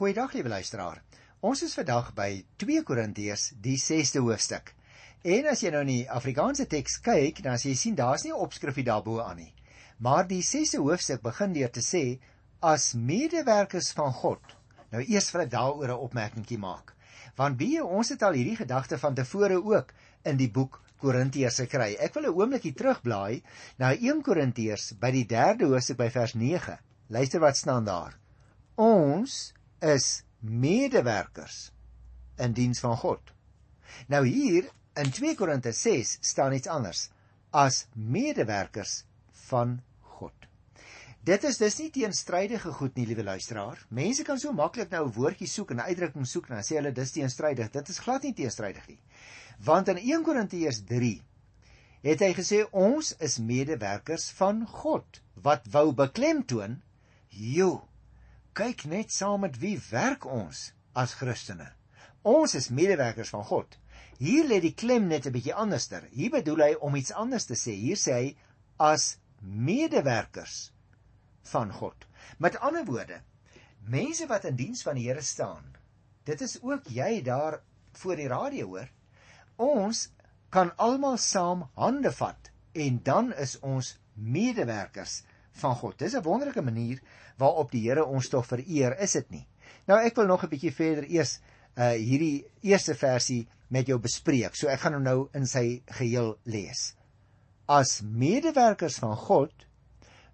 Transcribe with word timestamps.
Goeiedag 0.00 0.32
lieve 0.32 0.48
luisteraar. 0.48 1.02
Ons 1.44 1.60
is 1.66 1.74
vandag 1.76 2.06
by 2.16 2.30
2 2.62 2.80
Korintiërs, 2.88 3.42
die 3.60 3.74
6de 3.76 4.22
hoofstuk. 4.24 4.70
En 5.28 5.48
as 5.50 5.60
jy 5.60 5.72
nou 5.74 5.82
in 5.84 5.90
die 5.90 6.06
Afrikaanse 6.08 6.64
teks 6.72 6.94
kyk, 7.04 7.42
dan 7.44 7.58
as 7.58 7.66
jy 7.66 7.74
sien 7.76 7.98
daar's 7.98 8.24
nie 8.24 8.32
'n 8.32 8.40
opskrifie 8.46 8.84
daarbo 8.86 9.18
aan 9.20 9.36
nie. 9.36 9.52
Maar 9.98 10.24
die 10.30 10.40
6de 10.40 10.80
hoofstuk 10.80 11.20
begin 11.20 11.52
deur 11.52 11.68
te 11.68 11.84
sê 11.84 12.18
as 12.62 12.94
medewerkers 12.94 13.92
van 13.92 14.16
God. 14.22 14.40
Nou 14.90 15.04
eers 15.04 15.30
wil 15.32 15.42
ek 15.42 15.50
daaroor 15.50 15.92
'n 15.92 16.04
opmerkingie 16.08 16.58
maak. 16.58 16.94
Want 17.36 17.58
wie 17.58 17.84
ons 17.84 18.08
het 18.08 18.22
al 18.22 18.40
hierdie 18.40 18.56
gedagte 18.56 18.98
van 18.98 19.14
tevore 19.14 19.62
ook 19.62 19.92
in 20.24 20.36
die 20.36 20.50
boek 20.50 20.82
Korintiërs 20.96 21.60
gekry. 21.66 21.96
Ek 22.00 22.14
wil 22.14 22.24
'n 22.24 22.40
oombliekie 22.40 22.72
terugblaai 22.72 23.42
na 23.76 23.92
1 23.92 24.22
Korintiërs 24.22 24.92
by 24.98 25.10
die 25.10 25.26
3de 25.26 25.66
hoofstuk 25.66 25.98
by 25.98 26.08
vers 26.08 26.34
9. 26.34 26.78
Luister 27.08 27.40
wat 27.40 27.56
staan 27.56 27.84
daar. 27.84 28.18
Ons 28.76 29.52
is 29.80 30.22
medewerkers 30.40 31.70
in 32.40 32.52
diens 32.52 32.80
van 32.80 32.96
God. 32.96 33.32
Nou 34.08 34.26
hier 34.26 34.68
in 35.00 35.10
2 35.10 35.34
Korinte 35.34 35.72
6 35.72 36.16
staan 36.20 36.52
iets 36.52 36.68
anders 36.68 37.08
as 37.50 37.86
medewerkers 37.94 39.04
van 39.48 39.80
God. 40.00 40.34
Dit 41.24 41.44
is 41.44 41.58
dus 41.60 41.76
nie 41.78 41.90
teenstrydige 41.92 42.72
goed 42.72 42.94
nie, 42.96 43.06
liewe 43.06 43.24
luisteraar. 43.26 43.80
Mense 43.88 44.24
kan 44.24 44.38
so 44.38 44.52
maklik 44.56 44.90
nou 44.90 45.06
'n 45.06 45.12
woordjie 45.12 45.48
soek 45.48 45.70
en 45.70 45.76
'n 45.76 45.88
uitdrukking 45.90 46.26
soek 46.26 46.48
en 46.48 46.54
dan 46.54 46.64
sê 46.64 46.76
hulle 46.76 46.92
dis 46.92 47.12
teenstrydig. 47.12 47.70
Dit 47.70 47.88
is 47.88 47.98
glad 47.98 48.22
nie 48.22 48.32
teenstrydig 48.32 48.86
nie. 48.88 49.00
Want 49.58 49.88
in 49.88 49.98
1 49.98 50.22
Korintiërs 50.22 50.84
3 50.84 51.22
het 52.02 52.20
hy 52.20 52.32
gesê 52.34 52.64
ons 52.70 53.12
is 53.18 53.38
medewerkers 53.38 54.30
van 54.30 54.66
God. 54.66 55.20
Wat 55.34 55.66
wou 55.70 55.92
beklemtoon? 55.92 56.82
Jo, 57.28 57.88
kyk 58.54 58.84
net 58.84 59.12
saam 59.12 59.44
met 59.46 59.58
wie 59.62 59.76
werk 59.90 60.26
ons 60.26 60.72
as 60.92 61.14
Christene. 61.14 61.68
Ons 62.22 62.54
is 62.54 62.68
medewerkers 62.68 63.30
van 63.32 63.44
God. 63.44 63.76
Hier 64.20 64.44
lê 64.44 64.60
die 64.60 64.74
klem 64.74 65.08
net 65.08 65.26
'n 65.26 65.32
bietjie 65.32 65.54
anderster. 65.54 66.02
Hier 66.12 66.30
bedoel 66.30 66.62
hy 66.66 66.74
om 66.80 66.94
iets 66.94 67.12
anders 67.12 67.46
te 67.46 67.54
sê. 67.54 67.72
Hier 67.72 67.96
sê 67.96 68.12
hy 68.12 68.36
as 68.78 69.16
medewerkers 69.40 70.72
van 71.52 71.72
God. 71.72 72.06
Met 72.38 72.58
ander 72.60 72.84
woorde, 72.84 73.22
mense 73.80 74.26
wat 74.26 74.44
in 74.44 74.56
diens 74.56 74.82
van 74.82 74.94
die 74.94 75.08
Here 75.08 75.22
staan. 75.22 75.76
Dit 76.24 76.40
is 76.40 76.58
ook 76.62 76.84
jy 76.88 77.22
daar 77.22 77.60
voor 77.92 78.16
die 78.16 78.28
radio 78.28 78.66
hoor. 78.66 78.88
Ons 79.56 80.08
kan 80.50 80.72
almal 80.76 81.16
saam 81.16 81.68
hande 81.74 82.12
vat 82.12 82.50
en 82.72 83.00
dan 83.02 83.32
is 83.32 83.58
ons 83.60 83.96
medewerkers 84.14 85.22
van 85.60 85.76
God. 85.76 85.98
Dis 85.98 86.14
'n 86.14 86.22
wonderlike 86.22 86.62
manier 86.62 87.00
waarop 87.36 87.70
die 87.70 87.88
Here 87.88 88.04
ons 88.04 88.28
tog 88.28 88.46
vereer, 88.46 88.98
is 88.98 89.12
dit 89.12 89.30
nie? 89.30 89.46
Nou 89.86 89.98
ek 90.00 90.16
wil 90.16 90.26
nog 90.26 90.44
'n 90.44 90.48
bietjie 90.48 90.74
verder 90.74 91.04
eers 91.08 91.40
uh 91.76 91.92
hierdie 91.94 92.44
eerste 92.62 92.94
versie 92.94 93.48
met 93.68 93.86
jou 93.86 93.98
bespreek. 93.98 94.56
So 94.56 94.68
ek 94.68 94.80
gaan 94.80 94.94
hom 94.94 95.02
nou 95.02 95.28
in 95.34 95.46
sy 95.46 95.82
geheel 95.86 96.36
lees. 96.44 96.94
As 97.68 98.00
medewerkers 98.02 98.98
van 98.98 99.16
God 99.16 99.66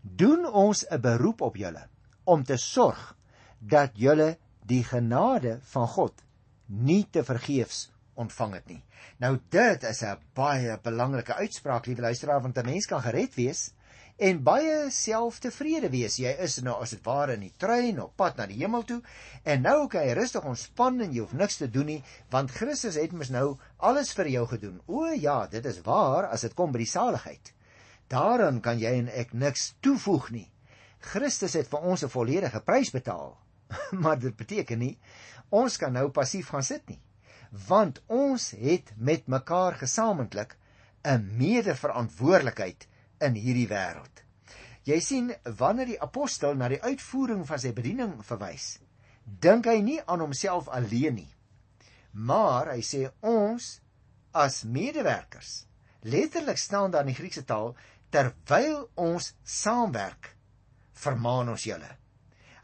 doen 0.02 0.46
ons 0.46 0.86
'n 0.90 1.00
beroep 1.00 1.40
op 1.40 1.56
julle 1.56 1.88
om 2.24 2.44
te 2.44 2.56
sorg 2.56 3.16
dat 3.58 3.92
julle 3.94 4.36
die 4.66 4.84
genade 4.84 5.58
van 5.62 5.88
God 5.88 6.22
nie 6.66 7.06
te 7.10 7.24
vergeefs 7.24 7.90
ontvang 8.14 8.54
het 8.54 8.66
nie. 8.66 8.82
Nou 9.18 9.38
dit 9.50 9.82
is 9.82 10.02
'n 10.02 10.18
baie 10.34 10.78
belangrike 10.82 11.34
uitspraak, 11.34 11.86
liewe 11.86 12.02
luisteraar, 12.02 12.42
want 12.42 12.58
'n 12.58 12.64
mens 12.64 12.86
kan 12.86 13.02
gered 13.02 13.34
wees 13.34 13.72
en 14.16 14.38
baie 14.40 14.90
selftevrede 14.92 15.90
wees. 15.92 16.16
Jy 16.16 16.32
is 16.40 16.56
nou 16.64 16.78
as 16.80 16.94
dit 16.94 17.02
ware 17.04 17.34
in 17.36 17.44
die 17.44 17.52
trein 17.60 18.00
op 18.00 18.14
pad 18.16 18.38
na 18.40 18.46
die 18.48 18.56
hemel 18.62 18.86
toe 18.88 19.02
en 19.44 19.62
nou 19.66 19.88
kan 19.92 20.06
jy 20.08 20.14
rustig 20.16 20.46
ontspan 20.48 21.02
en 21.04 21.12
jy 21.12 21.20
hoef 21.20 21.34
niks 21.36 21.60
te 21.60 21.68
doen 21.68 21.90
nie 21.92 21.98
want 22.32 22.54
Christus 22.56 22.96
het 22.96 23.12
mos 23.12 23.30
nou 23.34 23.58
alles 23.76 24.14
vir 24.16 24.32
jou 24.32 24.46
gedoen. 24.54 24.80
O 24.88 25.04
ja, 25.12 25.46
dit 25.52 25.64
is 25.68 25.82
waar 25.84 26.30
as 26.32 26.46
dit 26.48 26.56
kom 26.56 26.72
by 26.72 26.80
die 26.84 26.90
saligheid. 26.90 27.52
Daarin 28.08 28.62
kan 28.64 28.80
jy 28.80 28.94
en 29.02 29.12
ek 29.12 29.34
niks 29.34 29.74
toevoeg 29.84 30.30
nie. 30.32 30.48
Christus 31.12 31.58
het 31.58 31.68
vir 31.68 31.84
ons 31.84 32.04
'n 32.04 32.08
volledige 32.08 32.60
prys 32.60 32.90
betaal. 32.90 33.36
maar 34.02 34.18
dit 34.18 34.36
beteken 34.36 34.78
nie 34.78 34.96
ons 35.50 35.76
kan 35.76 35.92
nou 35.92 36.08
passief 36.10 36.48
gaan 36.48 36.64
sit 36.64 36.88
nie. 36.88 37.00
Want 37.68 38.00
ons 38.06 38.50
het 38.58 38.92
met 38.96 39.28
mekaar 39.28 39.76
gesamentlik 39.78 40.56
'n 41.04 41.36
medeverantwoordelikheid 41.38 42.88
in 43.20 43.36
hierdie 43.38 43.68
wêreld. 43.70 44.22
Jy 44.86 44.98
sien, 45.02 45.32
wanneer 45.58 45.88
die 45.90 46.02
apostel 46.02 46.54
na 46.54 46.68
die 46.70 46.82
uitvoering 46.82 47.42
van 47.48 47.58
sy 47.58 47.72
bediening 47.74 48.12
verwys, 48.26 48.76
dink 49.26 49.66
hy 49.66 49.80
nie 49.82 49.98
aan 50.06 50.22
homself 50.22 50.68
alleen 50.70 51.18
nie. 51.18 51.30
Maar 52.12 52.70
hy 52.76 52.82
sê 52.86 53.02
ons 53.26 53.80
as 54.36 54.62
medewerkers. 54.64 55.64
Letterlik 56.06 56.60
staan 56.60 56.92
daar 56.94 57.02
in 57.06 57.10
die 57.10 57.18
Griekse 57.18 57.42
taal 57.44 57.74
terwyl 58.14 58.86
ons 58.94 59.32
saamwerk, 59.42 60.30
vermaan 60.94 61.50
ons 61.50 61.66
julle. 61.66 61.88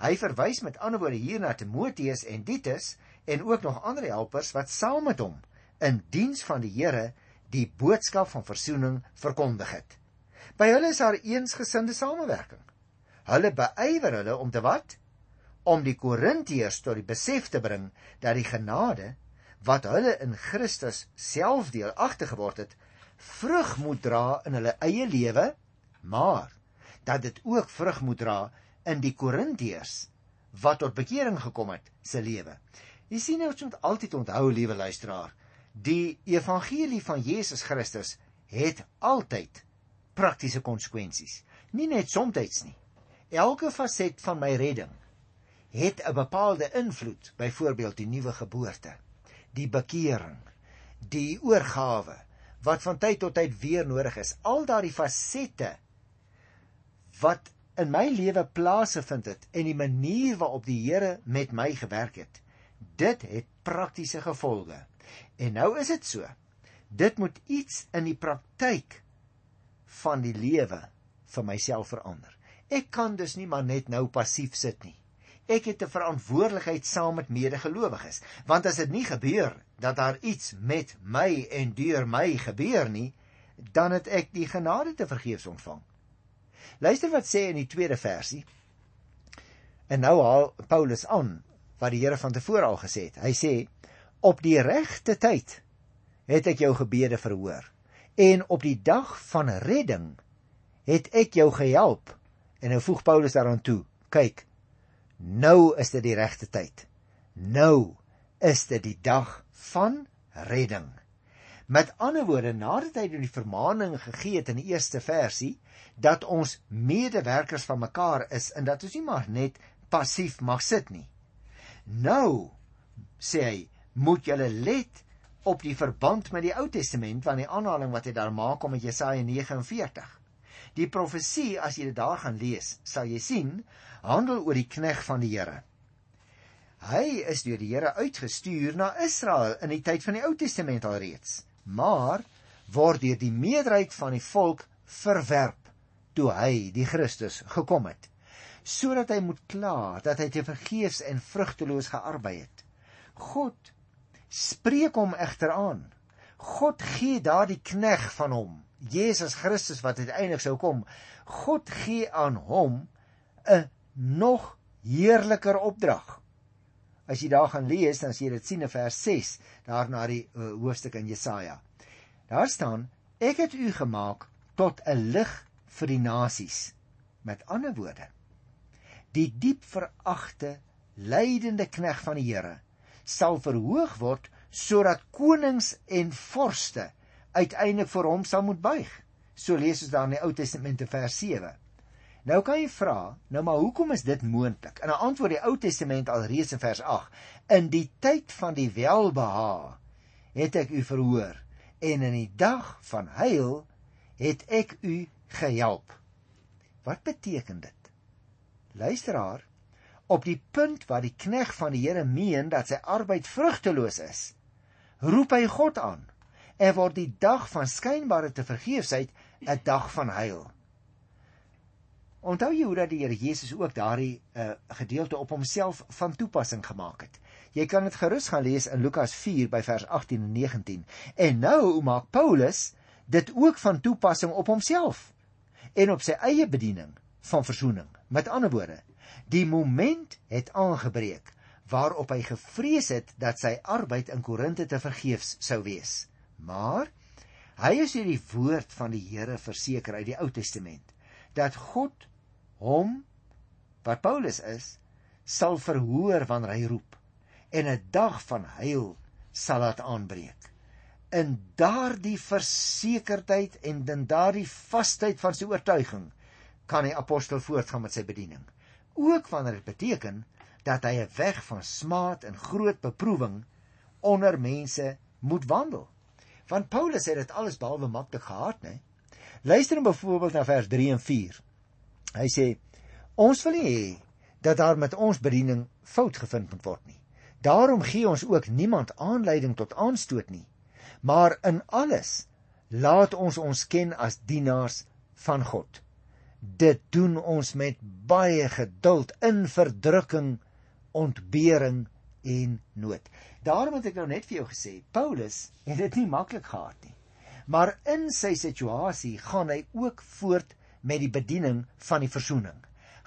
Hy 0.02 0.14
verwys 0.18 0.62
met 0.66 0.78
ander 0.82 1.02
woorde 1.02 1.18
hier 1.18 1.42
na 1.42 1.52
Timoteus 1.58 2.22
en 2.30 2.44
Titus 2.46 2.96
en 3.26 3.42
ook 3.46 3.66
nog 3.66 3.82
ander 3.86 4.06
helpers 4.10 4.52
wat 4.54 4.70
saam 4.70 5.10
met 5.10 5.20
hom 5.22 5.36
in 5.82 6.00
diens 6.14 6.42
van 6.46 6.62
die 6.62 6.70
Here 6.74 7.10
die 7.52 7.66
boodskap 7.78 8.30
van 8.30 8.46
verzoening 8.46 9.02
verkondig 9.18 9.74
het. 9.74 9.98
By 10.62 10.68
hulle 10.70 10.92
is 10.94 11.00
daar 11.02 11.16
eensgesinde 11.26 11.90
samewerking. 11.90 12.60
Hulle 13.26 13.50
beywer 13.50 14.14
hulle 14.20 14.34
om 14.38 14.50
te 14.54 14.60
wat? 14.62 14.92
Om 15.66 15.80
die 15.82 15.96
Korintiërs 15.98 16.76
tot 16.84 17.00
die 17.00 17.06
besef 17.08 17.48
te 17.50 17.58
bring 17.64 17.88
dat 18.22 18.36
die 18.38 18.46
genade 18.46 19.08
wat 19.66 19.88
hulle 19.90 20.12
in 20.22 20.36
Christus 20.38 21.00
self 21.18 21.72
deelagtig 21.74 22.30
geword 22.30 22.60
het, 22.62 22.76
vrug 23.40 23.72
moet 23.82 24.04
dra 24.06 24.38
in 24.46 24.54
hulle 24.60 24.76
eie 24.86 25.08
lewe, 25.10 25.48
maar 26.14 26.54
dat 27.10 27.26
dit 27.26 27.42
ook 27.42 27.66
vrug 27.80 28.00
moet 28.06 28.22
dra 28.22 28.38
in 28.86 29.02
die 29.02 29.14
Korintiërs 29.18 29.96
wat 30.62 30.78
tot 30.84 30.94
bekering 30.94 31.42
gekom 31.42 31.74
het 31.74 31.90
se 32.06 32.22
lewe. 32.22 32.54
Jy 33.10 33.18
sien 33.18 33.42
nou 33.42 33.50
ons 33.50 33.66
moet 33.66 33.80
altyd 33.90 34.14
onthou, 34.20 34.46
liewe 34.54 34.78
luisteraar, 34.78 35.34
die 35.74 36.20
evangelie 36.38 37.02
van 37.02 37.18
Jesus 37.18 37.66
Christus 37.66 38.14
het 38.46 38.86
altyd 39.02 39.64
praktiese 40.14 40.60
konsekwensies. 40.60 41.42
Nie 41.72 41.88
net 41.88 42.10
soms 42.10 42.62
nie. 42.64 42.76
Elke 43.30 43.70
faset 43.70 44.20
van 44.20 44.38
my 44.38 44.54
redding 44.56 44.90
het 45.72 46.02
'n 46.04 46.12
bepaalde 46.12 46.70
invloed, 46.74 47.32
byvoorbeeld 47.36 47.96
die 47.96 48.06
nuwe 48.06 48.32
geboorte, 48.32 48.96
die 49.50 49.68
bekering, 49.68 50.36
die 50.98 51.42
oorgawe 51.42 52.16
wat 52.62 52.82
van 52.82 52.98
tyd 52.98 53.18
tot 53.18 53.34
tyd 53.34 53.60
weer 53.60 53.86
nodig 53.86 54.16
is. 54.16 54.36
Al 54.42 54.64
daardie 54.64 54.92
fasette 54.92 55.76
wat 57.20 57.50
in 57.76 57.90
my 57.90 58.08
lewe 58.08 58.44
plaasgevind 58.46 59.26
het 59.26 59.46
en 59.50 59.64
die 59.64 59.76
manier 59.76 60.36
waarop 60.36 60.66
die 60.66 60.92
Here 60.92 61.20
met 61.24 61.52
my 61.52 61.74
gewerk 61.74 62.16
het, 62.16 62.40
dit 62.96 63.22
het 63.22 63.46
praktiese 63.62 64.20
gevolge. 64.20 64.86
En 65.36 65.52
nou 65.52 65.78
is 65.78 65.86
dit 65.86 66.06
so. 66.06 66.26
Dit 66.88 67.18
moet 67.18 67.40
iets 67.46 67.86
in 67.92 68.04
die 68.04 68.16
praktyk 68.16 69.01
van 70.00 70.22
die 70.24 70.34
lewe 70.34 70.80
vir 71.34 71.46
myself 71.46 71.92
verander. 71.92 72.32
Ek 72.72 72.90
kan 72.94 73.16
dus 73.16 73.36
nie 73.36 73.46
maar 73.46 73.64
net 73.64 73.90
nou 73.92 74.06
passief 74.12 74.56
sit 74.56 74.84
nie. 74.86 74.96
Ek 75.50 75.66
het 75.68 75.82
'n 75.82 75.90
verantwoordelikheid 75.90 76.86
saam 76.86 77.16
met 77.16 77.28
medegelowiges, 77.28 78.22
want 78.46 78.66
as 78.66 78.76
dit 78.76 78.90
nie 78.90 79.04
gebeur 79.04 79.56
dat 79.78 79.96
daar 79.96 80.18
iets 80.20 80.54
met 80.58 80.96
my 81.02 81.46
en 81.50 81.74
deur 81.74 82.06
my 82.06 82.36
gebeur 82.36 82.88
nie, 82.88 83.12
dan 83.72 83.92
het 83.92 84.08
ek 84.08 84.32
die 84.32 84.46
genade 84.46 84.94
te 84.94 85.06
vergeefs 85.06 85.46
ontvang. 85.46 85.82
Luister 86.78 87.10
wat 87.10 87.26
sê 87.26 87.48
in 87.50 87.56
die 87.56 87.66
tweede 87.66 87.96
versie. 87.96 88.44
En 89.88 90.00
nou 90.00 90.22
haal 90.22 90.54
Paulus 90.68 91.06
aan 91.06 91.42
wat 91.78 91.90
die 91.90 92.00
Here 92.00 92.16
van 92.16 92.32
tevore 92.32 92.64
al 92.64 92.78
gesê 92.78 93.10
het. 93.10 93.16
Hy 93.16 93.32
sê: 93.32 93.68
"Op 94.20 94.42
die 94.42 94.60
regte 94.62 95.18
tyd 95.18 95.62
het 96.26 96.46
ek 96.46 96.58
jou 96.58 96.74
gebede 96.74 97.18
verhoor 97.18 97.71
en 98.14 98.48
op 98.48 98.62
die 98.62 98.78
dag 98.82 99.14
van 99.30 99.50
redding 99.64 100.18
het 100.84 101.08
ek 101.16 101.34
jou 101.38 101.50
gehelp. 101.52 102.16
En 102.60 102.70
nou 102.70 102.80
voeg 102.80 103.02
Paulus 103.02 103.32
daaraan 103.32 103.62
toe 103.62 103.82
kyk 104.12 104.46
nou 105.22 105.74
is 105.78 105.92
dit 105.94 106.02
die 106.02 106.16
regte 106.18 106.48
tyd. 106.50 106.86
Nou 107.34 107.94
is 108.42 108.66
dit 108.66 108.82
die 108.82 108.98
dag 109.02 109.44
van 109.72 110.02
redding. 110.50 110.88
Met 111.66 111.92
ander 112.02 112.26
woorde 112.26 112.52
nadat 112.52 112.98
hy 112.98 113.06
die 113.12 113.30
vermaaning 113.30 113.94
gegee 114.02 114.40
het 114.40 114.50
in 114.52 114.58
die 114.60 114.72
eerste 114.74 115.00
versie 115.00 115.54
dat 115.94 116.24
ons 116.24 116.58
medewerkers 116.68 117.64
van 117.68 117.80
mekaar 117.84 118.26
is 118.34 118.50
en 118.58 118.66
dat 118.66 118.82
ons 118.82 118.96
nie 118.98 119.04
maar 119.06 119.28
net 119.30 119.60
passief 119.92 120.40
mag 120.40 120.64
sit 120.64 120.90
nie. 120.90 121.06
Nou 121.86 122.50
sê 123.22 123.44
hy 123.46 123.58
moet 123.94 124.26
julle 124.26 124.48
let 124.50 125.04
op 125.42 125.62
die 125.62 125.74
verband 125.76 126.30
met 126.32 126.44
die 126.46 126.54
Ou 126.54 126.68
Testament 126.70 127.24
van 127.26 127.40
die 127.40 127.48
aanhaling 127.48 127.90
wat 127.94 128.06
hy 128.06 128.14
daar 128.16 128.32
maak 128.34 128.62
om 128.64 128.74
met 128.76 128.84
Jesaja 128.84 129.22
49. 129.26 130.08
Die 130.78 130.88
profesie 130.88 131.58
as 131.60 131.76
jy 131.78 131.90
dit 131.90 131.98
daar 131.98 132.20
gaan 132.22 132.38
lees, 132.40 132.76
sal 132.86 133.10
jy 133.10 133.18
sien, 133.20 133.50
handel 134.06 134.44
oor 134.46 134.56
die 134.56 134.68
knegg 134.70 135.02
van 135.04 135.20
die 135.24 135.32
Here. 135.34 135.62
Hy 136.88 137.22
is 137.30 137.44
deur 137.46 137.58
die 137.60 137.72
Here 137.74 137.92
uitgestuur 137.98 138.78
na 138.78 138.92
Israel 139.04 139.58
in 139.62 139.74
die 139.74 139.82
tyd 139.84 140.06
van 140.06 140.18
die 140.18 140.24
Ou 140.26 140.32
Testament 140.38 140.86
alreeds, 140.88 141.42
maar 141.64 142.24
word 142.72 143.02
deur 143.02 143.18
die 143.20 143.34
meerderheid 143.34 143.92
van 143.94 144.16
die 144.16 144.24
volk 144.24 144.64
verwerp 145.02 145.58
toe 146.16 146.30
hy, 146.36 146.70
die 146.74 146.86
Christus, 146.86 147.40
gekom 147.54 147.86
het, 147.90 148.08
sodat 148.62 149.10
hy 149.10 149.20
moet 149.24 149.40
kla 149.50 150.00
dat 150.04 150.20
hy 150.22 150.28
te 150.32 150.44
vergeefs 150.46 151.00
en 151.08 151.22
vrugteloos 151.32 151.90
gearbei 151.92 152.42
het. 152.42 152.64
God 153.18 153.71
spreek 154.32 154.96
hom 154.96 155.12
egter 155.20 155.52
aan. 155.52 155.84
God 156.40 156.82
gee 156.96 157.20
daardie 157.20 157.60
knegg 157.60 158.08
van 158.16 158.32
hom, 158.34 158.54
Jesus 158.90 159.36
Christus 159.38 159.82
wat 159.84 160.00
uiteindelik 160.00 160.42
sou 160.42 160.56
kom. 160.58 160.82
God 161.44 161.70
gee 161.84 162.08
aan 162.10 162.40
hom 162.48 162.88
'n 163.44 163.68
nog 163.94 164.56
heerliker 164.82 165.58
opdrag. 165.58 166.20
As 167.06 167.20
jy 167.20 167.28
daar 167.28 167.48
gaan 167.48 167.68
lees, 167.68 167.98
dan 167.98 168.14
sien 168.14 168.28
jy 168.28 168.32
dit 168.38 168.46
sien 168.46 168.62
in 168.62 168.68
vers 168.68 169.02
6, 169.02 169.38
daar 169.66 169.90
na 169.90 170.06
die 170.06 170.28
uh, 170.34 170.52
hoofstuk 170.52 170.94
in 170.94 171.06
Jesaja. 171.06 171.60
Daar 172.28 172.48
staan: 172.48 172.90
Ek 173.18 173.36
het 173.36 173.52
u 173.52 173.72
gemaak 173.72 174.28
tot 174.54 174.80
'n 174.86 175.10
lig 175.12 175.46
vir 175.66 175.88
die 175.88 175.98
nasies. 175.98 176.74
Met 177.22 177.46
ander 177.46 177.74
woorde, 177.74 178.08
die 179.12 179.32
diep 179.38 179.64
veragte, 179.64 180.58
lydende 180.94 181.66
knegg 181.66 182.00
van 182.00 182.14
die 182.14 182.34
Here 182.34 182.60
sal 183.04 183.40
verhoog 183.40 183.96
word 184.00 184.28
sodat 184.50 185.02
konings 185.10 185.74
en 185.88 186.12
vorste 186.12 186.90
uiteindelik 187.32 187.88
voor 187.88 188.04
hom 188.04 188.24
sal 188.28 188.42
moet 188.42 188.60
buig. 188.60 188.88
So 189.34 189.56
lees 189.56 189.82
ons 189.82 189.92
daar 189.92 190.04
in 190.04 190.16
die 190.16 190.22
Ou 190.22 190.32
Testament 190.36 190.80
in 190.84 190.90
vers 190.92 191.16
7. 191.18 191.54
Nou 192.28 192.38
kan 192.46 192.60
jy 192.60 192.68
vra, 192.70 193.16
nou 193.34 193.42
maar 193.42 193.58
hoekom 193.58 193.94
is 193.96 194.04
dit 194.06 194.22
moontlik? 194.22 194.78
En 194.78 194.88
'n 194.88 195.04
antwoord 195.08 195.34
die 195.34 195.42
Ou 195.42 195.56
Testament 195.58 196.08
alreeds 196.08 196.52
in 196.52 196.58
vers 196.58 196.80
8. 196.80 197.10
In 197.48 197.68
die 197.68 197.90
tyd 197.98 198.32
van 198.32 198.54
die 198.54 198.70
welbeha 198.70 199.78
het 200.34 200.56
ek 200.56 200.70
u 200.70 200.82
verhoor 200.82 201.42
en 201.80 202.02
in 202.02 202.12
die 202.12 202.32
dag 202.36 202.78
van 202.80 203.08
heil 203.08 203.66
het 204.16 204.44
ek 204.46 204.76
u 204.80 205.08
gehelp. 205.26 205.98
Wat 206.82 207.02
beteken 207.02 207.60
dit? 207.60 207.90
Luisteraar, 208.72 209.44
op 210.12 210.24
die 210.28 210.38
punt 210.50 210.84
waar 210.90 211.04
die 211.04 211.14
knegg 211.16 211.54
van 211.56 211.72
die 211.72 211.82
Here 211.86 212.04
meen 212.04 212.50
dat 212.52 212.68
sy 212.68 212.78
arbeid 212.82 213.28
vrugteloos 213.28 213.98
is, 214.04 214.22
roep 215.00 215.32
hy 215.32 215.46
God 215.50 215.78
aan 215.80 216.08
en 216.62 216.74
word 216.76 216.98
die 216.98 217.10
dag 217.18 217.48
van 217.50 217.66
skynbare 217.66 218.30
te 218.32 218.44
vergeefsheid 218.44 219.10
'n 219.42 219.60
dag 219.64 219.88
van 219.92 220.12
heil. 220.12 220.50
Onthou 222.22 222.52
jy 222.54 222.64
hoe 222.64 222.76
dat 222.78 222.90
die 222.90 223.00
Here 223.02 223.16
Jesus 223.16 223.54
ook 223.54 223.74
daardie 223.74 224.20
uh, 224.36 224.52
gedeelte 224.68 225.16
op 225.16 225.30
homself 225.34 225.82
van 225.88 226.14
toepassing 226.14 226.66
gemaak 226.66 227.00
het? 227.00 227.18
Jy 227.52 227.66
kan 227.66 227.84
dit 227.84 227.94
gerus 227.94 228.28
gaan 228.28 228.42
lees 228.42 228.66
in 228.66 228.80
Lukas 228.80 229.14
4 229.14 229.48
by 229.48 229.62
vers 229.62 229.86
18 229.86 230.22
en 230.22 230.32
19. 230.32 230.84
En 231.16 231.38
nou 231.38 231.82
maak 231.82 232.10
Paulus 232.10 232.74
dit 233.06 233.32
ook 233.34 233.58
van 233.58 233.80
toepassing 233.80 234.32
op 234.32 234.46
homself 234.46 235.12
en 235.74 235.90
op 235.90 236.02
sy 236.02 236.12
eie 236.12 236.46
bediening 236.46 236.94
van 237.20 237.44
verzoening. 237.44 237.88
Met 238.08 238.28
ander 238.28 238.50
woorde, 238.50 238.82
die 239.32 239.44
moment 239.46 240.18
het 240.32 240.52
aangebreek 240.58 241.32
waarop 241.72 242.12
hy 242.12 242.20
gevrees 242.26 242.90
het 242.92 243.12
dat 243.20 243.40
sy 243.40 243.56
arbeid 243.62 244.10
in 244.12 244.22
Korinte 244.24 244.66
te 244.68 244.80
vergeefs 244.82 245.36
sou 245.40 245.62
wees. 245.64 246.06
Maar 246.36 246.90
hy 247.62 247.72
is 247.84 247.94
hierdie 247.96 248.20
woord 248.32 248.72
van 248.76 248.92
die 248.92 249.02
Here 249.12 249.38
verseker 249.38 250.00
uit 250.00 250.10
die 250.12 250.18
Ou 250.20 250.28
Testament 250.30 250.92
dat 251.36 251.56
God 251.56 252.08
hom 252.60 253.00
wat 253.86 254.02
Paulus 254.04 254.40
is 254.44 254.76
sal 255.24 255.58
verhoor 255.58 256.26
wanneer 256.28 256.56
hy 256.56 256.64
roep 256.70 256.96
en 257.52 257.68
'n 257.68 257.84
dag 257.90 258.20
van 258.28 258.44
heil 258.58 258.96
sal 259.32 259.62
laat 259.64 259.80
aanbreek 259.80 260.50
in 261.12 261.36
daardie 261.60 262.18
versekerdheid 262.20 263.58
en 263.68 263.84
in 263.94 264.06
daardie 264.08 264.48
vasheid 264.48 265.20
van 265.20 265.34
sy 265.36 265.48
oortuiging 265.48 266.08
kan 266.66 266.84
die 266.88 266.96
apostel 266.96 267.40
voortgaan 267.40 267.84
met 267.84 267.92
sy 267.92 268.04
bediening 268.08 268.44
ook 268.94 269.28
wanneer 269.28 269.52
dit 269.52 269.64
beteken 269.64 270.26
dat 270.62 270.82
hy 270.82 270.94
'n 271.02 271.10
weg 271.16 271.44
van 271.44 271.62
smaad 271.62 272.24
en 272.24 272.36
groot 272.36 272.80
beproewing 272.80 273.44
onder 274.00 274.40
mense 274.40 274.96
moet 275.18 275.46
wandel 275.46 275.88
want 276.46 276.68
Paulus 276.68 277.06
het 277.06 277.14
dit 277.14 277.30
alles 277.30 277.56
behalwe 277.56 277.88
maklik 277.88 278.22
gehad 278.22 278.62
nê 278.62 278.80
luister 279.42 279.74
dan 279.74 279.84
byvoorbeeld 279.84 280.32
na 280.32 280.44
vers 280.44 280.66
3 280.68 280.90
en 280.90 281.00
4 281.00 281.42
Hy 282.12 282.28
sê 282.28 282.46
ons 283.16 283.42
wil 283.46 283.54
nie 283.56 283.68
hê 283.68 283.84
dat 284.44 284.58
daar 284.60 284.78
met 284.80 284.94
ons 284.94 285.20
bediening 285.22 285.64
fout 285.82 286.18
gevind 286.20 286.50
moet 286.52 286.66
word 286.66 286.82
nie. 286.90 286.98
Daarom 287.42 287.82
gee 287.86 288.08
ons 288.08 288.24
ook 288.28 288.48
niemand 288.48 288.92
aanleiding 288.96 289.54
tot 289.56 289.74
aanstoot 289.74 290.28
nie. 290.30 290.44
Maar 291.00 291.38
in 291.48 291.62
alles 291.66 292.26
laat 292.68 293.14
ons 293.14 293.38
ons 293.38 293.64
ken 293.66 293.94
as 293.96 294.20
dienaars 294.28 294.84
van 295.24 295.44
God. 295.44 295.80
Dit 296.42 296.80
doen 296.90 297.16
ons 297.16 297.52
met 297.54 297.76
baie 298.10 298.48
geduld 298.50 299.12
in 299.22 299.44
verdrukking, 299.46 300.40
ontbering 300.90 301.84
en 302.26 302.56
nood. 302.72 303.06
Daarom 303.46 303.76
het 303.78 303.86
ek 303.92 304.00
nou 304.00 304.08
net 304.10 304.26
vir 304.26 304.40
jou 304.40 304.48
gesê, 304.50 304.72
Paulus 304.90 305.52
het 305.68 305.78
dit 305.78 306.00
nie 306.00 306.08
maklik 306.10 306.50
gehad 306.50 306.74
nie. 306.82 306.96
Maar 307.46 307.76
in 307.94 308.08
sy 308.10 308.34
situasie 308.38 309.14
gaan 309.22 309.54
hy 309.54 309.60
ook 309.70 310.02
voort 310.18 310.56
met 310.82 310.98
die 311.02 311.12
bediening 311.14 311.62
van 311.86 312.02
die 312.02 312.10
verzoening. 312.10 312.58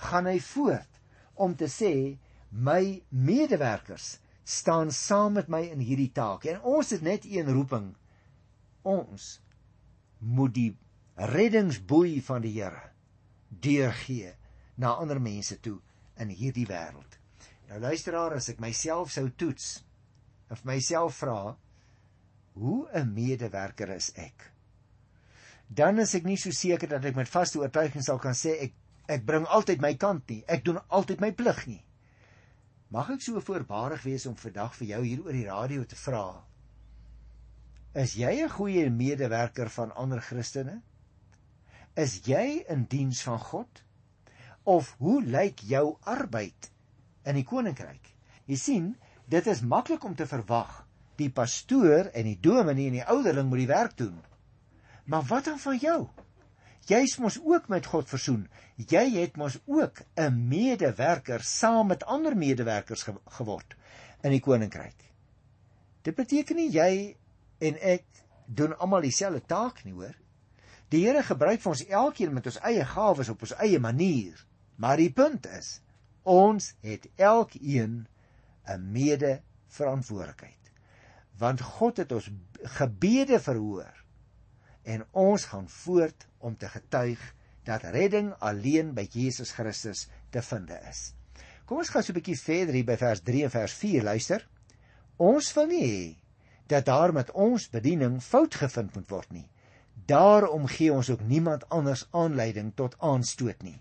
Gaan 0.07 0.31
hy 0.31 0.39
voort 0.39 1.03
om 1.35 1.59
te 1.59 1.67
sê 1.67 2.15
my 2.55 3.01
medewerkers 3.11 4.21
staan 4.47 4.95
saam 4.95 5.35
met 5.41 5.51
my 5.51 5.65
in 5.75 5.83
hierdie 5.83 6.11
taak 6.15 6.47
en 6.47 6.63
ons 6.63 6.95
het 6.95 7.03
net 7.03 7.27
een 7.27 7.51
roeping. 7.51 7.91
Ons 8.87 9.41
moet 10.23 10.55
die 10.55 10.71
reddingsboei 11.19 12.21
van 12.23 12.43
die 12.47 12.55
Here 12.55 12.94
deurgee 13.61 14.33
na 14.77 14.95
ander 14.95 15.21
mense 15.21 15.59
toe 15.59 15.79
in 16.17 16.29
hierdie 16.29 16.67
wêreld. 16.67 17.19
Nou 17.69 17.79
luisteraar, 17.79 18.33
as 18.33 18.49
ek 18.49 18.59
myself 18.59 19.11
sou 19.11 19.29
toets 19.29 19.83
of 20.49 20.65
myself 20.65 21.21
vra, 21.23 21.55
hoe 22.53 22.87
'n 22.93 23.13
medewerker 23.13 23.89
is 23.89 24.11
ek? 24.15 24.55
dan 25.67 25.99
is 25.99 26.13
ek 26.15 26.25
nie 26.25 26.37
so 26.37 26.53
seker 26.53 26.89
dat 26.89 27.05
ek 27.05 27.17
met 27.17 27.29
vaste 27.29 27.59
oortuiging 27.59 28.03
sal 28.05 28.19
kan 28.21 28.37
sê 28.37 28.55
ek 28.67 28.75
ek 29.09 29.25
bring 29.25 29.45
altyd 29.53 29.81
my 29.81 29.93
kant 30.01 30.23
nie. 30.29 30.41
Ek 30.49 30.63
doen 30.65 30.79
altyd 30.89 31.19
my 31.21 31.29
plig 31.37 31.59
nie. 31.69 31.81
Mag 32.89 33.11
ek 33.13 33.21
so 33.21 33.41
voorbarig 33.41 34.01
wees 34.05 34.25
om 34.25 34.37
vandag 34.39 34.73
vir 34.79 34.87
jou 34.95 35.01
hier 35.03 35.21
oor 35.21 35.35
die 35.35 35.45
radio 35.45 35.83
te 35.85 35.97
vra? 35.99 36.41
Is 37.93 38.15
jy 38.17 38.31
'n 38.43 38.49
goeie 38.49 38.89
medewerker 38.89 39.69
van 39.69 39.93
ander 39.93 40.21
Christene? 40.21 40.81
Is 41.95 42.19
jy 42.27 42.65
in 42.67 42.85
diens 42.91 43.21
van 43.23 43.39
God? 43.39 43.81
Of 44.63 44.95
hoe 44.99 45.21
lyk 45.23 45.61
jou 45.63 45.95
arbeid 46.03 46.71
in 47.23 47.39
die 47.39 47.45
koninkryk? 47.47 48.11
Jy 48.49 48.57
sien, 48.59 48.89
dit 49.31 49.47
is 49.47 49.63
maklik 49.63 50.03
om 50.03 50.15
te 50.15 50.27
verwag 50.27 50.81
die 51.15 51.29
pastoor 51.31 52.09
en 52.11 52.27
die 52.27 52.39
dominee 52.43 52.89
en 52.91 52.97
die 52.99 53.07
ouderling 53.07 53.47
moet 53.47 53.63
die 53.63 53.71
werk 53.71 53.95
doen. 53.97 54.17
Maar 55.07 55.23
wat 55.29 55.47
dan 55.47 55.59
van 55.61 55.77
jou? 55.79 55.99
Jy's 56.89 57.15
mos 57.17 57.39
ook 57.41 57.69
met 57.71 57.87
God 57.89 58.09
versoen. 58.09 58.43
Jy 58.75 59.05
het 59.15 59.39
mos 59.39 59.57
ook 59.65 60.03
'n 60.19 60.47
medewerker 60.49 61.41
saam 61.41 61.87
met 61.87 62.03
ander 62.03 62.35
medewerkers 62.37 63.03
ge 63.03 63.15
geword 63.37 63.75
in 64.21 64.31
die 64.31 64.41
koninkryk. 64.41 64.99
Dit 66.01 66.15
beteken 66.15 66.55
nie 66.55 66.69
jy 66.71 67.17
en 67.59 67.81
ek 67.81 68.03
doen 68.45 68.77
almal 68.77 69.01
dieselfde 69.01 69.41
taak 69.45 69.83
nie, 69.83 69.93
hoor. 69.93 70.15
Die 70.93 71.05
Here 71.05 71.23
gebruik 71.25 71.61
vir 71.63 71.71
ons 71.71 71.85
elkeen 71.87 72.33
met 72.33 72.45
ons 72.45 72.59
eie 72.61 72.85
gawes 72.85 73.29
op 73.29 73.41
ons 73.41 73.55
eie 73.63 73.79
manier. 73.79 74.37
Maar 74.77 75.01
die 75.01 75.11
punt 75.13 75.47
is, 75.47 75.79
ons 76.23 76.73
het 76.85 77.07
elkeen 77.15 78.07
'n 78.67 78.91
mede-verantwoordelikheid. 78.91 80.71
Want 81.37 81.61
God 81.61 81.97
het 81.97 82.11
ons 82.11 82.29
gebede 82.79 83.39
verhoor 83.39 84.03
en 84.83 85.05
ons 85.11 85.45
gaan 85.45 85.69
voort 85.69 86.27
om 86.37 86.57
te 86.57 86.69
getuig 86.69 87.19
dat 87.63 87.83
redding 87.83 88.33
alleen 88.39 88.93
by 88.93 89.07
Jesus 89.11 89.51
Christus 89.51 90.07
te 90.29 90.41
vind 90.41 90.69
is. 90.69 91.13
Kom 91.65 91.77
ons 91.77 91.89
gaan 91.89 92.03
so 92.03 92.13
'n 92.13 92.19
bietjie 92.19 92.37
verder 92.37 92.73
hier 92.73 92.85
by 92.85 92.97
vers 92.97 93.21
3 93.21 93.43
en 93.43 93.51
vers 93.51 93.73
4 93.73 94.03
luister. 94.03 94.47
Ons 95.17 95.53
wil 95.53 95.67
nie 95.67 95.83
hê 95.83 96.17
dat 96.67 96.85
daar 96.85 97.13
met 97.13 97.31
ons 97.31 97.69
bediening 97.69 98.21
fout 98.21 98.55
gevind 98.55 98.95
moet 98.95 99.09
word 99.09 99.31
nie. 99.31 99.49
Daarom 100.05 100.67
gee 100.69 100.93
ons 100.93 101.09
ook 101.09 101.21
niemand 101.21 101.69
anders 101.69 102.07
aanleiding 102.11 102.73
tot 102.75 102.95
aanstoot 102.99 103.61
nie. 103.63 103.79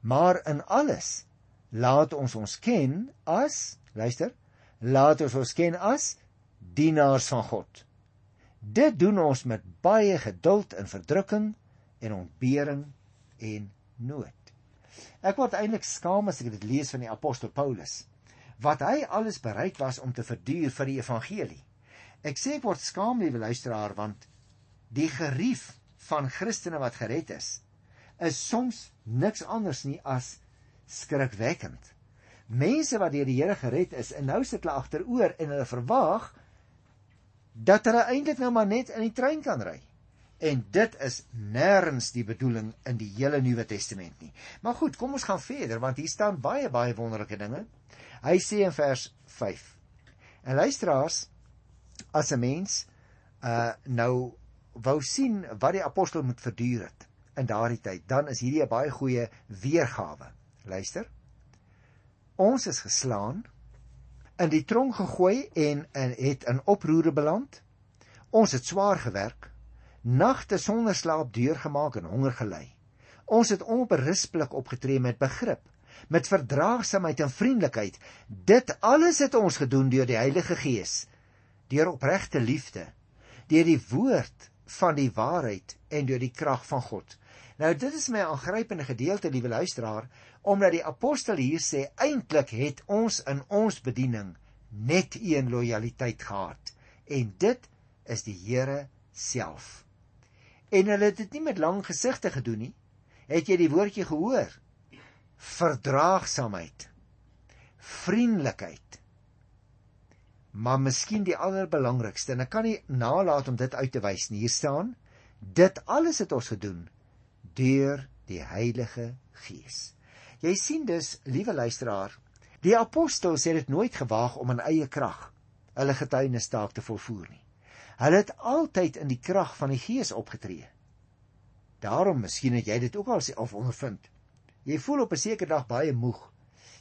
Maar 0.00 0.40
in 0.48 0.62
alles 0.64 1.24
laat 1.68 2.12
ons 2.12 2.34
ons 2.34 2.58
ken 2.58 3.10
as 3.24 3.78
luister, 3.92 4.30
laat 4.78 5.20
ons 5.20 5.34
ons 5.34 5.52
ken 5.52 5.78
as 5.80 6.14
dienaars 6.58 7.26
van 7.32 7.42
God. 7.42 7.84
Dit 8.60 8.98
doen 8.98 9.18
ons 9.18 9.44
met 9.44 9.62
baie 9.82 10.18
geduld 10.18 10.74
in 10.78 10.86
verdrukking 10.88 11.52
en 11.98 12.12
ontbering 12.12 12.86
en 13.38 13.70
nood. 13.96 14.54
Ek 15.20 15.36
word 15.36 15.56
eintlik 15.58 15.84
skaam 15.84 16.28
as 16.28 16.40
ek 16.44 16.52
dit 16.54 16.64
lees 16.70 16.90
van 16.94 17.02
die 17.04 17.10
apostel 17.10 17.50
Paulus. 17.50 18.04
wat 18.62 18.84
hy 18.84 19.04
alles 19.10 19.40
bereid 19.42 19.78
was 19.82 19.98
om 19.98 20.12
te 20.12 20.24
verduur 20.24 20.70
vir 20.70 20.90
die 20.90 20.98
evangelie. 21.00 21.60
Ek 22.24 22.38
sê 22.40 22.56
ek 22.58 22.64
word 22.64 22.80
skaam, 22.80 23.20
liewe 23.20 23.42
luisteraar, 23.42 23.94
want 23.98 24.28
die 24.94 25.08
gerief 25.10 25.72
van 26.08 26.28
Christene 26.30 26.78
wat 26.82 26.98
gered 27.00 27.32
is, 27.34 27.58
is 28.22 28.38
soms 28.38 28.90
niks 29.02 29.42
anders 29.44 29.82
nie 29.88 29.98
as 30.04 30.36
skrikwekkend. 30.90 31.92
Mense 32.46 33.00
wat 33.00 33.14
deur 33.14 33.26
die 33.26 33.38
Here 33.40 33.56
gered 33.56 33.94
is 33.96 34.12
en 34.12 34.28
nou 34.28 34.42
sit 34.44 34.62
hulle 34.64 34.76
agteroor 34.76 35.34
en 35.40 35.54
hulle 35.54 35.68
verwag 35.68 36.28
dat 37.54 37.86
hulle 37.88 38.04
eintlik 38.12 38.40
nou 38.42 38.50
maar 38.52 38.68
net 38.68 38.92
in 38.92 39.04
die 39.06 39.14
trein 39.16 39.42
kan 39.42 39.62
ry. 39.64 39.78
En 40.44 40.64
dit 40.74 40.96
is 41.06 41.20
nêrens 41.32 42.10
die 42.12 42.24
bedoeling 42.26 42.72
in 42.90 42.98
die 43.00 43.08
hele 43.16 43.40
Nuwe 43.40 43.64
Testament 43.64 44.20
nie. 44.20 44.32
Maar 44.60 44.76
goed, 44.76 44.98
kom 45.00 45.14
ons 45.16 45.24
gaan 45.24 45.40
verder 45.40 45.80
want 45.80 46.00
hier 46.02 46.10
staan 46.10 46.40
baie 46.42 46.68
baie 46.68 46.96
wonderlike 46.98 47.38
dinge. 47.40 47.64
Hy 48.24 48.36
sê 48.42 48.64
in 48.66 48.74
vers 48.74 49.08
5. 49.38 49.62
En 50.44 50.58
luisteraars, 50.58 51.24
as 52.12 52.32
'n 52.32 52.40
mens 52.40 52.84
uh 53.44 53.72
nou 53.84 54.34
wou 54.74 55.00
sien 55.02 55.44
wat 55.58 55.72
die 55.76 55.84
apostel 55.84 56.22
moet 56.22 56.40
verduur 56.40 56.86
het 56.88 57.08
in 57.38 57.46
daardie 57.46 57.80
tyd, 57.82 58.02
dan 58.06 58.28
is 58.28 58.40
hierdie 58.40 58.62
'n 58.62 58.68
baie 58.68 58.90
goeie 58.90 59.28
weergawe. 59.46 60.32
Luister. 60.64 61.08
Ons 62.36 62.66
is 62.66 62.80
geslaan, 62.80 63.44
in 64.38 64.48
die 64.50 64.64
tronk 64.64 64.94
gegooi 64.94 65.48
en 65.54 65.86
in 65.92 66.14
het 66.18 66.44
in 66.44 66.60
oproere 66.64 67.12
beland. 67.12 67.62
Ons 68.30 68.52
het 68.52 68.64
swaar 68.66 68.98
gewerk, 68.98 69.50
nagte 70.02 70.58
sonder 70.58 70.94
slaap 70.94 71.32
deurgemaak 71.32 71.96
en 71.96 72.04
honger 72.04 72.32
gely. 72.32 72.76
Ons 73.24 73.48
het 73.48 73.62
onberispelik 73.62 74.52
opgetree 74.52 75.00
met 75.00 75.18
begrip, 75.18 75.62
met 76.08 76.28
verdraagsaamheid 76.28 77.20
en 77.20 77.30
vriendelikheid. 77.30 77.98
Dit 78.26 78.76
alles 78.80 79.18
het 79.18 79.34
ons 79.34 79.56
gedoen 79.56 79.88
deur 79.88 80.06
die 80.06 80.18
Heilige 80.18 80.56
Gees, 80.56 81.06
deur 81.68 81.94
opregte 81.94 82.40
liefde, 82.40 82.86
deur 83.48 83.64
die 83.64 83.80
woord 83.90 84.50
van 84.66 84.94
die 84.94 85.10
waarheid 85.14 85.76
en 85.88 86.06
deur 86.06 86.18
die 86.18 86.32
krag 86.32 86.66
van 86.66 86.82
God. 86.82 87.16
Nou 87.58 87.74
dit 87.78 87.94
is 87.94 88.08
my 88.10 88.24
aangrypende 88.26 88.84
gedeelte, 88.84 89.30
liewe 89.30 89.48
luisteraar, 89.48 90.08
omdat 90.42 90.74
die 90.74 90.84
apostel 90.84 91.36
hier 91.36 91.62
sê 91.62 91.86
eintlik 92.02 92.50
het 92.50 92.82
ons 92.86 93.20
in 93.30 93.42
ons 93.48 93.80
bediening 93.80 94.34
net 94.74 95.14
een 95.20 95.50
lojaliteit 95.50 96.22
gehad 96.22 96.74
en 97.06 97.34
dit 97.38 97.68
is 98.10 98.24
die 98.26 98.36
Here 98.46 98.88
self. 99.12 99.84
En 100.74 100.90
hulle 100.90 101.12
het 101.12 101.20
dit 101.22 101.36
nie 101.36 101.44
met 101.44 101.60
lang 101.62 101.84
gesigte 101.86 102.32
gedoen 102.34 102.66
nie. 102.66 102.74
Het 103.30 103.48
jy 103.48 103.56
die 103.60 103.70
woordjie 103.70 104.04
gehoor? 104.08 104.50
Verdraagsaamheid. 105.36 106.88
Vriendelikheid. 107.78 109.00
Maar 110.54 110.80
miskien 110.80 111.24
die 111.26 111.36
allerbelangrikste 111.36 112.32
en 112.34 112.44
ek 112.44 112.52
kan 112.54 112.66
nie 112.66 112.78
nalat 112.86 113.48
om 113.50 113.56
dit 113.58 113.74
uit 113.74 113.92
te 113.92 114.02
wys 114.04 114.28
nie. 114.30 114.44
Hier 114.44 114.54
staan: 114.54 114.94
Dit 115.40 115.80
alles 115.90 116.20
het 116.22 116.32
ons 116.32 116.52
gedoen 116.54 116.86
deur 117.58 118.06
die 118.30 118.40
Heilige 118.42 119.14
Gees. 119.46 119.94
Jy 120.40 120.54
sien 120.58 120.84
dus, 120.86 121.18
liewe 121.24 121.54
luisteraar, 121.54 122.14
die 122.64 122.76
apostels 122.78 123.44
het 123.48 123.58
dit 123.60 123.72
nooit 123.72 123.94
gewaag 123.94 124.36
om 124.40 124.54
in 124.54 124.62
eie 124.64 124.88
krag 124.88 125.30
hulle 125.74 125.94
getuienisstak 125.98 126.74
te 126.74 126.82
volvoer 126.86 127.26
nie. 127.28 127.42
Hulle 127.98 128.22
het 128.22 128.32
altyd 128.38 128.98
in 129.02 129.10
die 129.10 129.20
krag 129.22 129.54
van 129.58 129.74
die 129.74 129.80
Gees 129.82 130.12
opgetree. 130.14 130.66
Daarom 131.82 132.22
miskien 132.24 132.54
het 132.56 132.68
jy 132.70 132.78
dit 132.86 132.96
ook 132.96 133.10
al 133.10 133.22
self 133.22 133.54
ondervind. 133.54 134.06
Jy 134.64 134.78
voel 134.78 135.04
op 135.04 135.12
'n 135.12 135.20
sekere 135.20 135.50
dag 135.50 135.66
baie 135.66 135.92
moeg. 135.92 136.20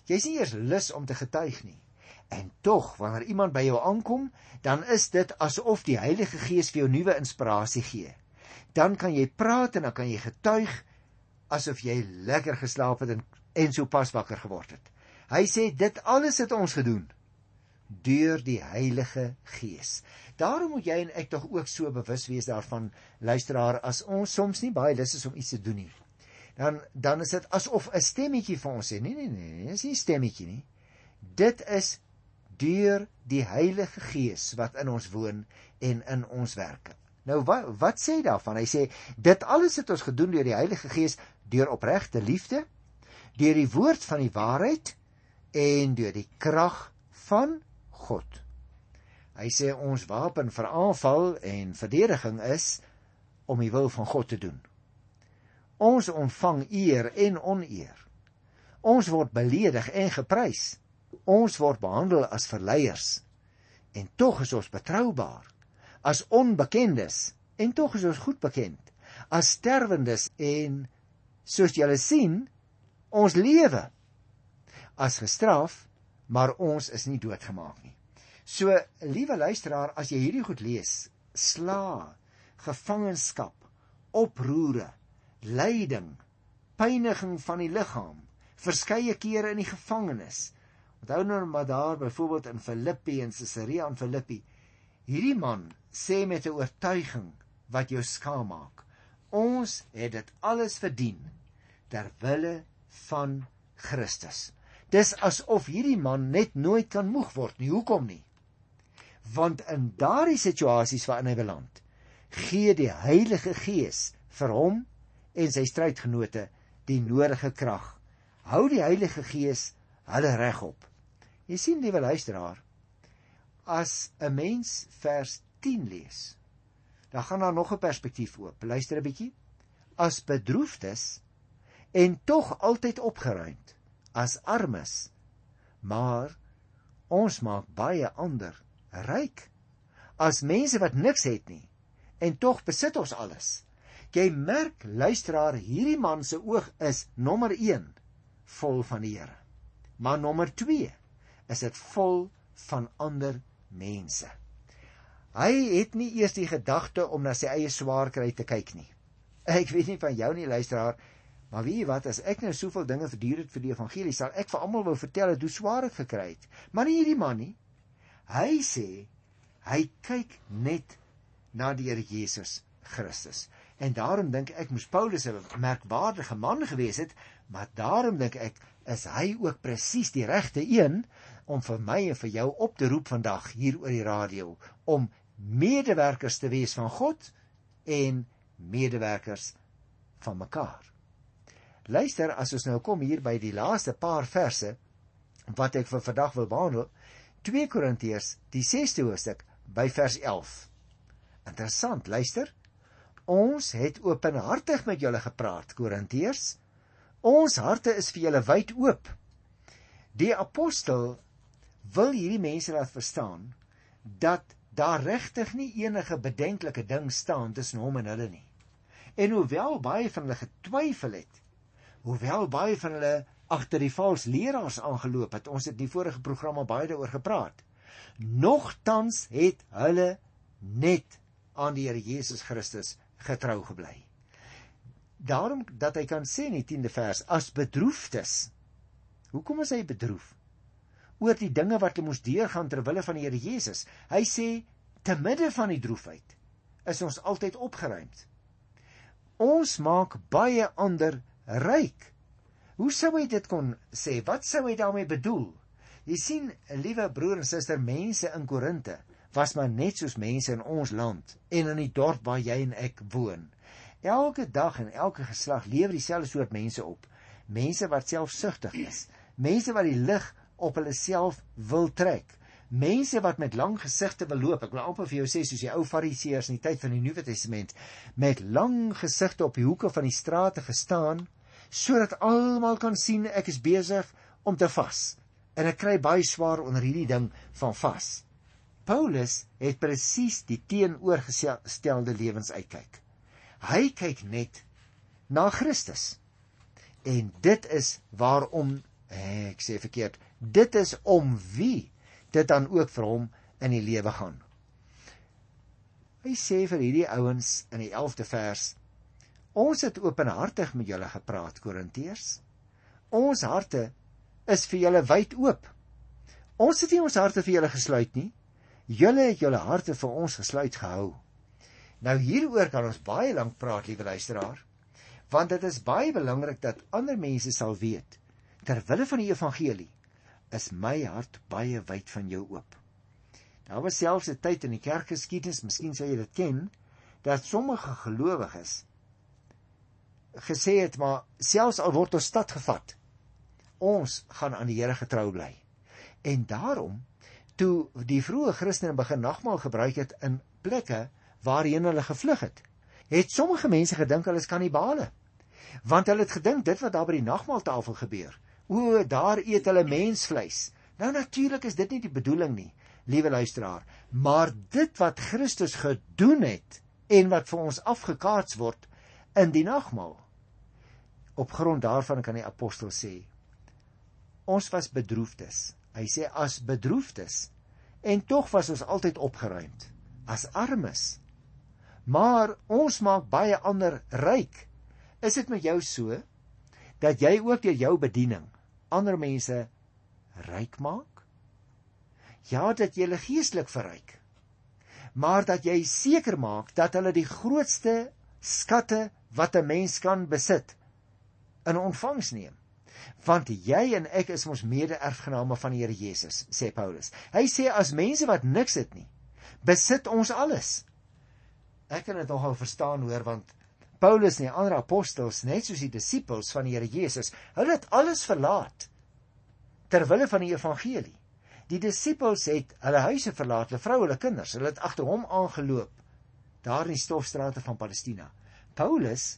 Jy's 0.05 0.25
nie 0.25 0.37
eers 0.39 0.53
lus 0.53 0.91
om 0.91 1.05
te 1.05 1.15
getuig 1.15 1.63
nie. 1.63 1.79
En 2.27 2.51
tog, 2.61 2.95
wanneer 2.97 3.23
iemand 3.23 3.53
by 3.53 3.61
jou 3.67 3.79
aankom, 3.81 4.31
dan 4.61 4.83
is 4.85 5.09
dit 5.09 5.37
asof 5.37 5.83
die 5.83 5.97
Heilige 5.99 6.37
Gees 6.37 6.71
vir 6.71 6.83
jou 6.83 6.89
nuwe 6.89 7.17
inspirasie 7.17 7.83
gee. 7.83 8.15
Dan 8.73 8.95
kan 8.95 9.13
jy 9.13 9.27
praat 9.27 9.75
en 9.75 9.81
dan 9.81 9.93
kan 9.93 10.09
jy 10.09 10.17
getuig 10.17 10.83
asof 11.53 11.83
jy 11.85 11.99
lekker 12.25 12.57
geslaap 12.57 13.03
het 13.03 13.09
en, 13.17 13.25
en 13.53 13.73
so 13.73 13.85
pas 13.85 14.11
wakker 14.11 14.39
geword 14.41 14.71
het. 14.71 14.93
Hy 15.29 15.45
sê 15.49 15.69
dit 15.77 15.99
alles 16.09 16.39
het 16.41 16.51
ons 16.51 16.73
gedoen 16.73 17.05
deur 18.01 18.41
die 18.41 18.59
Heilige 18.63 19.35
Gees. 19.59 20.01
Daarom 20.39 20.71
moet 20.75 20.87
jy 20.87 20.95
en 21.03 21.11
ek 21.19 21.29
tog 21.29 21.45
ook 21.51 21.67
so 21.69 21.91
bewus 21.93 22.25
wees 22.31 22.47
daarvan, 22.49 22.89
luisteraar, 23.21 23.79
as 23.85 24.01
ons 24.03 24.33
soms 24.33 24.63
nie 24.63 24.71
baie 24.73 24.95
lus 24.97 25.13
is 25.19 25.25
om 25.29 25.35
iets 25.37 25.53
te 25.53 25.61
doen 25.61 25.83
nie. 25.83 25.91
Dan 26.57 26.79
dan 26.93 27.21
is 27.21 27.33
dit 27.33 27.45
asof 27.49 27.89
'n 27.93 28.01
stemmetjie 28.01 28.57
vir 28.57 28.71
ons 28.71 28.91
sê, 28.93 29.01
nee 29.01 29.15
nee 29.15 29.29
nee, 29.29 29.67
dis 29.71 29.83
nie 29.83 29.91
'n 29.91 30.01
stemmetjie 30.01 30.47
nie. 30.47 30.65
Dit 31.19 31.61
is 31.67 31.99
deur 32.57 33.07
die 33.29 33.43
Heilige 33.48 34.01
Gees 34.12 34.51
wat 34.60 34.75
in 34.81 34.89
ons 34.91 35.10
woon 35.13 35.45
en 35.79 36.03
in 36.10 36.25
ons 36.29 36.55
werk. 36.60 36.95
Nou 37.24 37.39
wat 37.48 37.69
wat 37.79 38.01
sê 38.01 38.19
daarvan? 38.24 38.60
Hy 38.60 38.67
sê 38.67 38.86
dit 39.15 39.43
alles 39.43 39.77
het 39.79 39.89
ons 39.93 40.05
gedoen 40.05 40.33
deur 40.33 40.48
die 40.48 40.55
Heilige 40.55 40.91
Gees 40.91 41.17
deur 41.50 41.72
opregte 41.72 42.22
liefde, 42.22 42.65
deur 43.39 43.55
die 43.55 43.69
woord 43.69 44.03
van 44.03 44.24
die 44.24 44.33
waarheid 44.33 44.95
en 45.53 45.95
deur 45.95 46.13
die 46.15 46.27
krag 46.38 46.89
van 47.27 47.60
God. 48.05 48.41
Hy 49.33 49.50
sê 49.50 49.72
ons 49.74 50.05
wapen 50.10 50.51
vir 50.53 50.67
aanval 50.69 51.38
en 51.41 51.74
verdediging 51.77 52.41
is 52.53 52.77
om 53.50 53.62
die 53.63 53.72
wil 53.74 53.89
van 53.89 54.05
God 54.05 54.29
te 54.29 54.38
doen. 54.38 54.60
Ons 55.81 56.10
ontvang 56.10 56.67
eer 56.69 57.10
en 57.27 57.39
oneer. 57.41 57.95
Ons 58.81 59.10
word 59.12 59.31
beledig 59.33 59.89
en 59.89 60.12
geprys. 60.12 60.77
Ons 61.29 61.60
word 61.62 61.82
behandel 61.84 62.25
as 62.25 62.48
verleiers. 62.50 63.22
En 63.93 64.10
tog 64.15 64.41
is 64.46 64.53
ons 64.53 64.70
betroubaar. 64.74 65.46
As 66.01 66.25
onbekendes 66.34 67.34
en 67.62 67.74
tog 67.74 67.96
is 67.96 68.08
ons 68.10 68.22
goed 68.25 68.39
bekend. 68.43 68.91
As 69.29 69.53
sterwendes 69.58 70.29
en 70.41 70.84
soos 71.43 71.75
julle 71.77 71.98
sien, 72.01 72.41
ons 73.13 73.36
lewe 73.38 73.86
as 74.96 75.20
gestraf 75.22 75.84
maar 76.34 76.55
ons 76.58 76.89
is 76.89 77.05
nie 77.10 77.20
doodgemaak 77.22 77.82
nie. 77.84 77.93
So, 78.43 78.74
liewe 79.05 79.38
luisteraar, 79.38 79.93
as 79.96 80.12
jy 80.12 80.20
hierdie 80.25 80.43
goed 80.43 80.63
lees, 80.63 81.08
sla, 81.34 82.15
gevangenskap, 82.65 83.55
oproere, 84.12 84.89
lyding, 85.43 86.10
pyniging 86.79 87.38
van 87.43 87.63
die 87.63 87.70
liggaam, 87.72 88.20
verskeie 88.63 89.15
kere 89.20 89.53
in 89.53 89.62
die 89.62 89.70
gevangenis. 89.70 90.51
Onthou 91.03 91.24
nou 91.27 91.45
maar 91.45 91.65
daar 91.65 91.98
byvoorbeeld 91.98 92.45
in 92.45 92.60
Filippi 92.60 93.22
en 93.22 93.31
Caesarea 93.36 93.88
in 93.88 93.98
Filippi. 93.98 94.38
Hierdie 95.03 95.36
man 95.36 95.65
sê 95.91 96.25
met 96.27 96.45
'n 96.48 96.55
oortuiging 96.55 97.33
wat 97.67 97.89
jou 97.89 98.03
skaam 98.03 98.48
maak. 98.48 98.86
Ons 99.29 99.83
het 99.91 100.12
dit 100.12 100.31
alles 100.39 100.77
verdien 100.77 101.19
ter 101.88 102.12
wille 102.19 102.63
van 102.88 103.45
Christus. 103.75 104.53
Dis 104.89 105.15
asof 105.15 105.65
hierdie 105.65 105.98
man 105.98 106.29
net 106.29 106.55
nooit 106.55 106.88
kan 106.88 107.07
moeg 107.07 107.33
word 107.33 107.60
nie. 107.60 107.69
Hoekom 107.69 108.05
nie? 108.05 108.24
Want 109.33 109.62
in 109.67 109.93
daardie 109.98 110.38
situasies 110.38 111.05
waarin 111.05 111.27
hy 111.27 111.36
beland, 111.36 111.81
gee 112.29 112.74
die 112.74 112.91
Heilige 112.91 113.53
Gees 113.53 114.13
vir 114.29 114.50
hom 114.50 114.86
en 115.33 115.51
sy 115.51 115.65
strydgenote 115.65 116.48
die 116.86 117.01
nodige 117.01 117.51
krag. 117.51 118.00
Hou 118.43 118.69
die 118.69 118.81
Heilige 118.81 119.24
Gees 119.24 119.74
hulle 120.05 120.36
regop. 120.38 120.92
Jy 121.47 121.57
sien 121.59 121.81
liewe 121.83 122.00
luisteraar, 122.00 122.62
as 123.65 124.12
'n 124.19 124.33
mens 124.35 124.88
vers 125.00 125.41
10 125.59 125.88
lees, 125.88 126.38
dan 127.12 127.23
gaan 127.23 127.39
daar 127.39 127.53
nog 127.53 127.71
'n 127.71 127.77
perspektief 127.77 128.39
oop. 128.39 128.63
Luister 128.63 128.97
'n 128.97 129.03
bietjie. 129.03 129.33
As 129.95 130.23
bedroefdes 130.23 131.21
en 131.91 132.19
tog 132.23 132.59
altyd 132.59 133.00
opgeruimd 133.00 133.75
as 134.12 134.41
armes. 134.43 135.12
Maar 135.79 136.38
ons 137.07 137.39
maak 137.39 137.65
baie 137.67 138.09
ander 138.12 138.63
ryk 138.89 139.50
as 140.15 140.41
mense 140.41 140.79
wat 140.79 140.93
niks 140.93 141.23
het 141.23 141.50
nie 141.50 141.69
en 142.17 142.38
tog 142.38 142.63
besit 142.63 142.95
ons 142.95 143.13
alles. 143.13 143.65
Jy 144.13 144.29
merk 144.29 144.83
luisteraar, 144.83 145.53
hierdie 145.53 145.97
man 146.00 146.23
se 146.23 146.38
oog 146.38 146.69
is 146.79 147.07
nommer 147.15 147.51
1 147.51 147.95
vol 148.59 148.83
van 148.83 149.01
die 149.01 149.17
Here. 149.17 149.38
Maar 149.97 150.19
nommer 150.19 150.55
2 150.55 150.93
is 151.53 151.63
dit 151.65 151.81
vol 151.93 152.27
van 152.67 152.89
ander 153.01 153.39
mense. 153.69 154.29
Hy 155.33 155.51
het 155.79 155.95
nie 155.98 156.12
eers 156.19 156.36
die 156.38 156.50
gedagte 156.50 157.07
om 157.07 157.24
na 157.25 157.33
sy 157.38 157.50
eie 157.53 157.72
swaar 157.74 158.12
kry 158.13 158.31
te 158.31 158.45
kyk 158.45 158.75
nie. 158.77 158.89
Ek 159.60 159.74
weet 159.74 159.93
nie 159.93 160.01
van 160.01 160.13
jou 160.17 160.33
nie 160.38 160.50
luisteraar, 160.50 161.00
Maar 161.53 161.67
weet 161.67 161.83
jy 161.83 161.86
wat, 161.86 162.07
as 162.10 162.17
ek 162.25 162.39
nou 162.41 162.51
soveel 162.57 162.86
dinge 162.89 163.07
verduur 163.12 163.43
het 163.43 163.51
vir 163.53 163.62
die 163.62 163.72
evangelie, 163.75 164.13
sal 164.17 164.31
ek 164.41 164.50
vir 164.50 164.63
almal 164.65 164.86
wou 164.88 164.95
vertel 164.98 165.36
hoe 165.38 165.50
swaar 165.53 165.86
ek 165.86 166.00
gekry 166.00 166.31
het. 166.31 166.48
Maar 166.74 166.89
nie 166.89 166.95
hierdie 166.98 167.19
man 167.19 167.38
nie. 167.38 167.51
Hy 168.33 168.55
sê 168.65 168.88
hy 169.67 169.83
kyk 170.07 170.33
net 170.65 170.98
na 171.53 171.75
die 171.77 171.91
Here 171.91 172.01
Jesus 172.10 172.63
Christus. 172.95 173.45
En 173.77 173.93
daarom 173.93 174.31
dink 174.33 174.50
ek 174.57 174.74
moes 174.74 174.89
Paulus 174.89 175.27
'n 175.29 175.38
merkwaardige 175.62 176.36
man 176.36 176.65
gewees 176.65 176.98
het, 176.98 177.13
maar 177.53 177.69
daarom 177.77 178.17
dink 178.17 178.36
ek 178.36 178.57
is 178.89 179.05
hy 179.05 179.36
ook 179.38 179.62
presies 179.62 180.12
die 180.12 180.25
regte 180.25 180.65
een 180.65 181.03
om 181.45 181.62
vir 181.62 181.79
my 181.79 182.00
en 182.09 182.19
vir 182.21 182.31
jou 182.38 182.47
op 182.65 182.77
te 182.77 182.88
roep 182.91 183.09
vandag 183.12 183.51
hier 183.57 183.79
oor 183.81 183.91
die 183.91 184.05
radio 184.05 184.55
om 184.85 185.09
medewerkers 185.35 186.39
te 186.39 186.50
wees 186.51 186.75
van 186.77 186.89
God 186.89 187.31
en 187.83 188.23
medewerkers 188.55 189.53
van 190.23 190.38
mekaar. 190.38 190.93
Luister 191.91 192.31
as 192.39 192.53
ons 192.55 192.65
nou 192.69 192.79
kom 192.79 193.01
hier 193.03 193.21
by 193.21 193.35
die 193.43 193.51
laaste 193.55 193.93
paar 193.93 194.27
verse 194.29 194.75
wat 195.57 195.75
ek 195.75 195.89
vir 195.89 196.03
vandag 196.05 196.35
wil 196.38 196.47
behandel, 196.47 196.85
2 197.43 197.67
Korintiërs, 197.67 198.38
die 198.55 198.63
6de 198.63 199.03
hoofstuk 199.03 199.43
by 199.67 199.89
vers 199.91 200.15
11. 200.21 200.53
Interessant, 201.51 202.07
luister. 202.07 202.53
Ons 203.27 203.73
het 203.75 204.00
openhartig 204.03 204.85
met 204.88 205.01
julle 205.03 205.19
gepraat, 205.19 205.75
Korintiërs. 205.75 206.57
Ons 207.27 207.59
harte 207.59 207.91
is 208.00 208.12
vir 208.15 208.29
julle 208.29 208.43
wyd 208.47 208.71
oop. 208.79 209.12
Die 210.15 210.31
apostel 210.35 211.17
wil 211.91 212.11
hierdie 212.15 212.41
mense 212.41 212.71
laat 212.71 212.91
verstaan 212.91 213.53
dat 214.01 214.55
daar 214.73 215.03
regtig 215.03 215.53
nie 215.53 215.69
enige 215.83 216.17
bedenklike 216.17 216.85
ding 216.85 217.11
staan 217.11 217.53
tussen 217.53 217.79
hom 217.79 217.97
en 217.97 218.09
hulle 218.09 218.29
nie. 218.29 218.45
En 219.15 219.31
hoewel 219.31 219.79
baie 219.79 220.09
van 220.09 220.25
hulle 220.25 220.39
getwyfel 220.39 221.19
het, 221.19 221.41
hoewel 222.01 222.47
baie 222.47 222.77
van 222.79 222.97
hulle 222.97 223.25
agter 223.53 223.83
die 223.83 223.93
valse 223.93 224.29
leraars 224.33 224.79
aangeloop 224.81 225.35
het, 225.37 225.47
ons 225.47 225.67
het 225.69 225.75
in 225.75 225.85
die 225.85 225.91
vorige 225.91 226.21
programme 226.21 226.65
baie 226.65 226.87
daaroor 226.89 227.13
gepraat. 227.13 227.61
Nogtans 228.17 229.27
het 229.29 229.61
hulle 229.69 230.17
net 230.59 231.19
aan 231.53 231.77
die 231.77 231.87
Here 231.87 232.01
Jesus 232.01 232.41
Christus 232.41 232.95
getrou 233.27 233.61
gebly. 233.67 233.93
Daarom 235.17 235.63
dat 235.79 235.95
hy 235.95 236.05
kan 236.09 236.25
sê 236.27 236.49
in 236.49 236.57
die 236.57 236.65
10de 236.73 236.91
vers 236.91 237.21
as 237.31 237.51
bedroefdes. 237.55 238.49
Hoekom 239.31 239.61
is 239.63 239.71
hy 239.71 239.83
bedroef? 239.87 240.33
Oor 241.23 241.39
die 241.39 241.51
dinge 241.55 241.79
wat 241.79 241.97
hy 241.97 242.03
moes 242.03 242.21
deurgaan 242.25 242.69
ter 242.71 242.83
wille 242.83 243.03
van 243.05 243.19
die 243.19 243.23
Here 243.23 243.39
Jesus. 243.39 243.85
Hy 244.11 244.23
sê 244.27 244.47
te 245.07 245.15
midde 245.19 245.49
van 245.55 245.71
die 245.71 245.81
droefheid 245.83 246.35
is 246.91 246.99
ons 247.05 247.21
altyd 247.23 247.55
opgeruimd. 247.63 248.25
Ons 249.43 249.77
maak 249.83 250.17
baie 250.33 250.67
ander 250.75 251.21
ryk. 251.63 252.09
Hoe 252.75 252.91
sou 252.91 253.13
hy 253.15 253.23
dit 253.31 253.47
kon 253.47 253.71
sê? 253.95 254.19
Wat 254.27 254.43
sou 254.47 254.65
hy 254.67 254.75
daarmee 254.79 255.07
bedoel? 255.07 255.47
Jy 256.09 256.17
sien, 256.19 256.51
liewe 256.83 257.07
broer 257.15 257.39
en 257.39 257.47
suster, 257.47 257.79
mense 257.79 258.27
in 258.35 258.47
Korinte 258.49 258.99
was 259.33 259.55
maar 259.57 259.69
net 259.71 259.97
soos 259.97 260.17
mense 260.21 260.51
in 260.53 260.61
ons 260.61 260.91
land 260.93 261.37
en 261.49 261.71
in 261.71 261.79
die 261.81 261.91
dorp 261.95 262.21
waar 262.27 262.41
jy 262.43 262.59
en 262.67 262.75
ek 262.77 262.99
woon. 263.15 263.47
Elke 264.03 264.45
dag 264.51 264.77
en 264.83 264.91
elke 264.91 265.25
geslag 265.25 265.65
lewer 265.71 265.95
dieselfde 265.95 266.29
soort 266.29 266.51
mense 266.53 266.83
op. 266.85 267.07
Mense 267.47 267.87
wat 267.89 268.11
selfsugtig 268.11 268.75
is, 268.83 269.07
mense 269.35 269.73
wat 269.73 269.87
die 269.87 269.97
lig 269.97 270.27
op 270.63 270.79
hulle 270.79 270.93
self 270.96 271.41
wil 271.70 271.91
trek. 271.93 272.38
Mense 272.74 273.22
wat 273.22 273.38
met 273.38 273.53
lang 273.53 273.75
gesigte 273.82 274.25
wil 274.29 274.39
loop. 274.41 274.63
Ek 274.65 274.74
wil 274.74 274.82
amper 274.82 275.10
vir 275.10 275.20
jou 275.22 275.29
sê 275.29 275.43
soos 275.46 275.62
die 275.62 275.72
ou 275.74 275.84
Fariseërs 275.86 276.50
in 276.50 276.58
die 276.58 276.63
tyd 276.63 276.82
van 276.82 276.96
die 276.96 277.01
Nuwe 277.03 277.22
Testament 277.25 277.75
met 278.17 278.41
lang 278.41 278.96
gesigte 278.98 279.46
op 279.46 279.60
die 279.60 279.67
hoeke 279.67 279.91
van 279.93 280.08
die 280.08 280.15
strate 280.15 280.63
gestaan 280.65 281.27
sodat 281.74 282.20
almal 282.22 282.77
kan 282.82 282.98
sien 282.98 283.25
ek 283.29 283.50
is 283.50 283.62
besig 283.62 284.10
om 284.46 284.58
te 284.58 284.70
vas. 284.70 285.15
En 285.58 285.70
ek 285.70 285.79
kry 285.82 285.98
baie 286.01 286.25
swaar 286.25 286.63
onder 286.65 286.86
hierdie 286.86 287.10
ding 287.10 287.29
van 287.62 287.75
vas. 287.77 288.24
Paulus 288.86 289.43
het 289.62 289.79
presies 289.79 290.41
die 290.50 290.60
teenoorgestelde 290.67 292.15
lewensuitkyk. 292.20 293.00
Hy 293.70 293.84
kyk 293.96 294.25
net 294.27 294.63
na 295.29 295.48
Christus. 295.53 296.17
En 297.08 297.32
dit 297.46 297.70
is 297.72 297.98
waarom 298.12 298.75
ek 299.13 299.62
sê 299.62 299.77
verkeerd, 299.79 300.17
dit 300.51 300.75
is 300.75 300.95
om 301.03 301.38
wie 301.55 301.91
dit 302.35 302.47
dan 302.47 302.67
ook 302.67 302.89
vir 302.89 303.05
hom 303.07 303.29
in 303.63 303.71
die 303.71 303.83
lewe 303.83 304.12
gaan. 304.12 304.39
Hy 306.23 306.35
sê 306.39 306.63
vir 306.67 306.79
hierdie 306.84 307.08
ouens 307.12 307.65
in 307.71 307.84
die 307.84 307.91
11de 307.91 308.25
vers: 308.27 308.63
Ons 309.53 309.84
het 309.86 309.99
openhartig 309.99 310.73
met 310.73 310.88
julle 310.88 311.08
gepraat, 311.12 311.60
Korintiërs. 311.63 312.39
Ons 313.13 313.43
harte 313.45 313.91
is 314.49 314.65
vir 314.71 314.79
julle 314.86 315.03
wyd 315.08 315.36
oop. 315.38 315.67
Ons 316.58 316.82
het 316.84 316.91
nie 316.95 317.03
ons 317.03 317.19
harte 317.19 317.43
vir 317.43 317.60
julle 317.60 317.69
gesluit 317.69 318.15
nie. 318.15 318.32
Julle 318.88 319.29
het 319.29 319.43
julle 319.43 319.62
harte 319.62 319.95
vir 319.95 320.17
ons 320.23 320.39
gesluit 320.41 320.75
gehou. 320.75 321.13
Nou 322.03 322.17
hieroor 322.19 322.71
kan 322.71 322.88
ons 322.89 322.99
baie 322.99 323.32
lank 323.34 323.56
praat, 323.60 323.88
liewe 323.88 324.03
luisteraar, 324.03 324.60
want 325.32 325.53
dit 325.53 325.63
is 325.63 325.79
baie 325.86 326.12
belangrik 326.13 326.60
dat 326.62 326.82
ander 326.91 327.17
mense 327.17 327.51
sal 327.56 327.77
weet 327.79 328.19
ter 328.67 328.82
wille 328.88 329.06
van 329.08 329.21
die 329.21 329.32
evangelie 329.32 329.92
is 330.53 330.71
my 330.71 331.03
hart 331.03 331.39
baie 331.49 331.81
wyd 331.89 332.09
van 332.09 332.29
jou 332.29 332.45
oop. 332.49 332.77
Daar 333.67 333.81
was 333.81 333.97
selfs 333.97 334.29
'n 334.29 334.39
tyd 334.39 334.63
in 334.63 334.71
die 334.71 334.83
kerkgeskiedenis, 334.83 335.63
miskien 335.63 335.95
sou 335.95 336.07
jy 336.07 336.15
dit 336.15 336.33
ken, 336.33 336.71
dat 337.21 337.45
sommige 337.45 337.95
gelowiges 338.05 338.83
gesê 340.33 340.79
het 340.81 340.97
maar 340.97 341.23
selfs 341.37 341.79
al 341.79 341.93
word 341.93 342.13
ons 342.17 342.25
stad 342.25 342.51
gevat, 342.51 342.95
ons 343.77 344.23
gaan 344.27 344.55
aan 344.55 344.67
die 344.67 344.79
Here 344.81 344.95
getrou 344.95 345.31
bly. 345.31 345.51
En 346.21 346.45
daarom 346.45 347.03
toe 347.55 347.89
die 348.09 348.21
vroeë 348.23 348.53
Christene 348.57 348.93
begin 348.97 349.21
nagmaal 349.21 349.57
gebruik 349.57 349.95
het 349.95 350.15
in 350.21 350.41
plekke 350.61 351.09
waarheen 351.43 351.85
hulle 351.85 352.03
gevlug 352.03 352.39
het, 352.39 352.61
het 353.07 353.31
sommige 353.31 353.69
mense 353.69 353.95
gedink 353.95 354.25
hulle 354.25 354.41
is 354.41 354.49
kannibale. 354.49 355.11
Want 355.83 356.07
hulle 356.07 356.25
het 356.25 356.31
gedink 356.31 356.65
dit 356.65 356.79
wat 356.79 356.93
daar 356.93 357.05
by 357.05 357.17
die 357.19 357.27
nagmaaltafel 357.27 357.93
gebeur, 357.93 358.39
o, 358.73 359.03
daar 359.03 359.41
eet 359.43 359.69
hulle 359.69 359.83
mensvleis. 359.88 360.71
Nou 361.01 361.12
natuurlik 361.13 361.67
is 361.69 361.77
dit 361.77 361.91
nie 361.93 362.01
die 362.05 362.13
bedoeling 362.13 362.55
nie, 362.55 362.71
liewe 363.09 363.29
luisteraar, 363.33 363.86
maar 364.09 364.53
dit 364.73 364.97
wat 365.01 365.19
Christus 365.19 365.77
gedoen 365.81 366.45
het 366.47 366.81
en 367.13 367.29
wat 367.33 367.49
vir 367.49 367.63
ons 367.67 367.81
afgekaats 367.89 368.57
word 368.62 368.89
in 369.39 369.53
die 369.53 369.65
nagmaal. 369.67 370.17
Op 371.36 371.51
grond 371.51 371.81
daarvan 371.81 372.21
kan 372.21 372.38
die 372.38 372.45
apostel 372.45 372.93
sê 372.93 373.15
ons 374.43 374.67
was 374.73 374.89
bedroefdes 374.91 375.71
Hy 375.93 376.07
sê 376.09 376.25
as 376.33 376.57
bedroefdes 376.65 377.47
en 378.01 378.23
tog 378.25 378.49
was 378.51 378.71
ons 378.73 378.81
altyd 378.95 379.19
opgeruimd 379.21 379.86
as 380.33 380.47
armes. 380.57 381.19
Maar 382.09 382.55
ons 382.67 382.99
maak 383.05 383.29
baie 383.31 383.57
ander 383.69 384.01
ryk. 384.23 384.55
Is 385.23 385.38
dit 385.39 385.51
met 385.53 385.63
jou 385.63 385.77
so 385.86 386.17
dat 387.03 387.21
jy 387.21 387.38
ook 387.43 387.62
deur 387.63 387.77
jou 387.77 387.93
bediening 387.99 388.47
ander 388.97 389.17
mense 389.19 389.60
ryk 390.47 390.79
maak? 390.79 391.23
Ja, 392.51 392.73
dat 392.73 392.95
jy 392.97 393.08
hulle 393.08 393.21
geestelik 393.21 393.69
verryk. 393.71 394.17
Maar 395.13 395.45
dat 395.45 395.65
jy 395.65 395.77
seker 395.88 396.39
maak 396.39 396.73
dat 396.75 396.97
hulle 396.97 397.13
die 397.15 397.27
grootste 397.27 398.12
skatte 398.41 399.10
wat 399.38 399.56
'n 399.56 399.65
mens 399.65 399.99
kan 399.99 400.27
besit 400.27 400.75
in 401.65 401.77
ontvangs 401.77 402.32
neem 402.32 402.58
want 403.25 403.49
jy 403.49 403.84
en 403.97 404.08
ek 404.12 404.34
is 404.36 404.45
mos 404.49 404.63
mede-erfgename 404.67 405.56
van 405.60 405.75
die 405.75 405.84
Here 405.84 405.95
Jesus, 405.95 406.43
sê 406.51 406.71
Paulus. 406.75 407.12
Hy 407.34 407.45
sê 407.51 407.69
as 407.71 407.93
mense 407.95 408.27
wat 408.29 408.43
niks 408.43 408.77
het 408.79 408.93
nie, 408.97 409.08
besit 409.65 410.10
ons 410.12 410.32
alles. 410.32 410.84
Ek 411.93 412.06
kan 412.08 412.19
dit 412.19 412.29
nogal 412.29 412.56
verstaan 412.60 413.06
hoor 413.08 413.25
want 413.27 413.53
Paulus 414.03 414.35
en 414.41 414.49
die 414.49 414.51
ander 414.51 414.73
apostels, 414.75 415.45
net 415.47 415.63
soos 415.63 415.79
die 415.79 415.91
disippels 415.93 416.49
van 416.51 416.67
die 416.67 416.73
Here 416.75 416.89
Jesus, 416.91 417.29
hulle 417.55 417.77
het 417.77 417.85
alles 417.95 418.25
verlaat 418.27 418.89
ter 419.93 420.03
wille 420.09 420.27
van 420.27 420.43
die 420.43 420.51
evangelie. 420.51 421.13
Die 421.71 421.79
disippels 421.79 422.47
het 422.51 422.73
hulle 422.83 423.03
huise 423.05 423.31
verlaat, 423.37 423.69
hulle 423.71 423.79
vroue, 423.79 424.07
hulle 424.07 424.17
kinders, 424.19 424.57
hulle 424.57 424.73
het 424.73 424.81
agter 424.83 425.07
hom 425.07 425.23
aangeloop 425.29 426.01
daar 426.63 426.87
in 426.87 426.95
die 426.95 426.99
stofstrate 426.99 427.61
van 427.63 427.77
Palestina. 427.79 428.29
Paulus, 428.75 429.37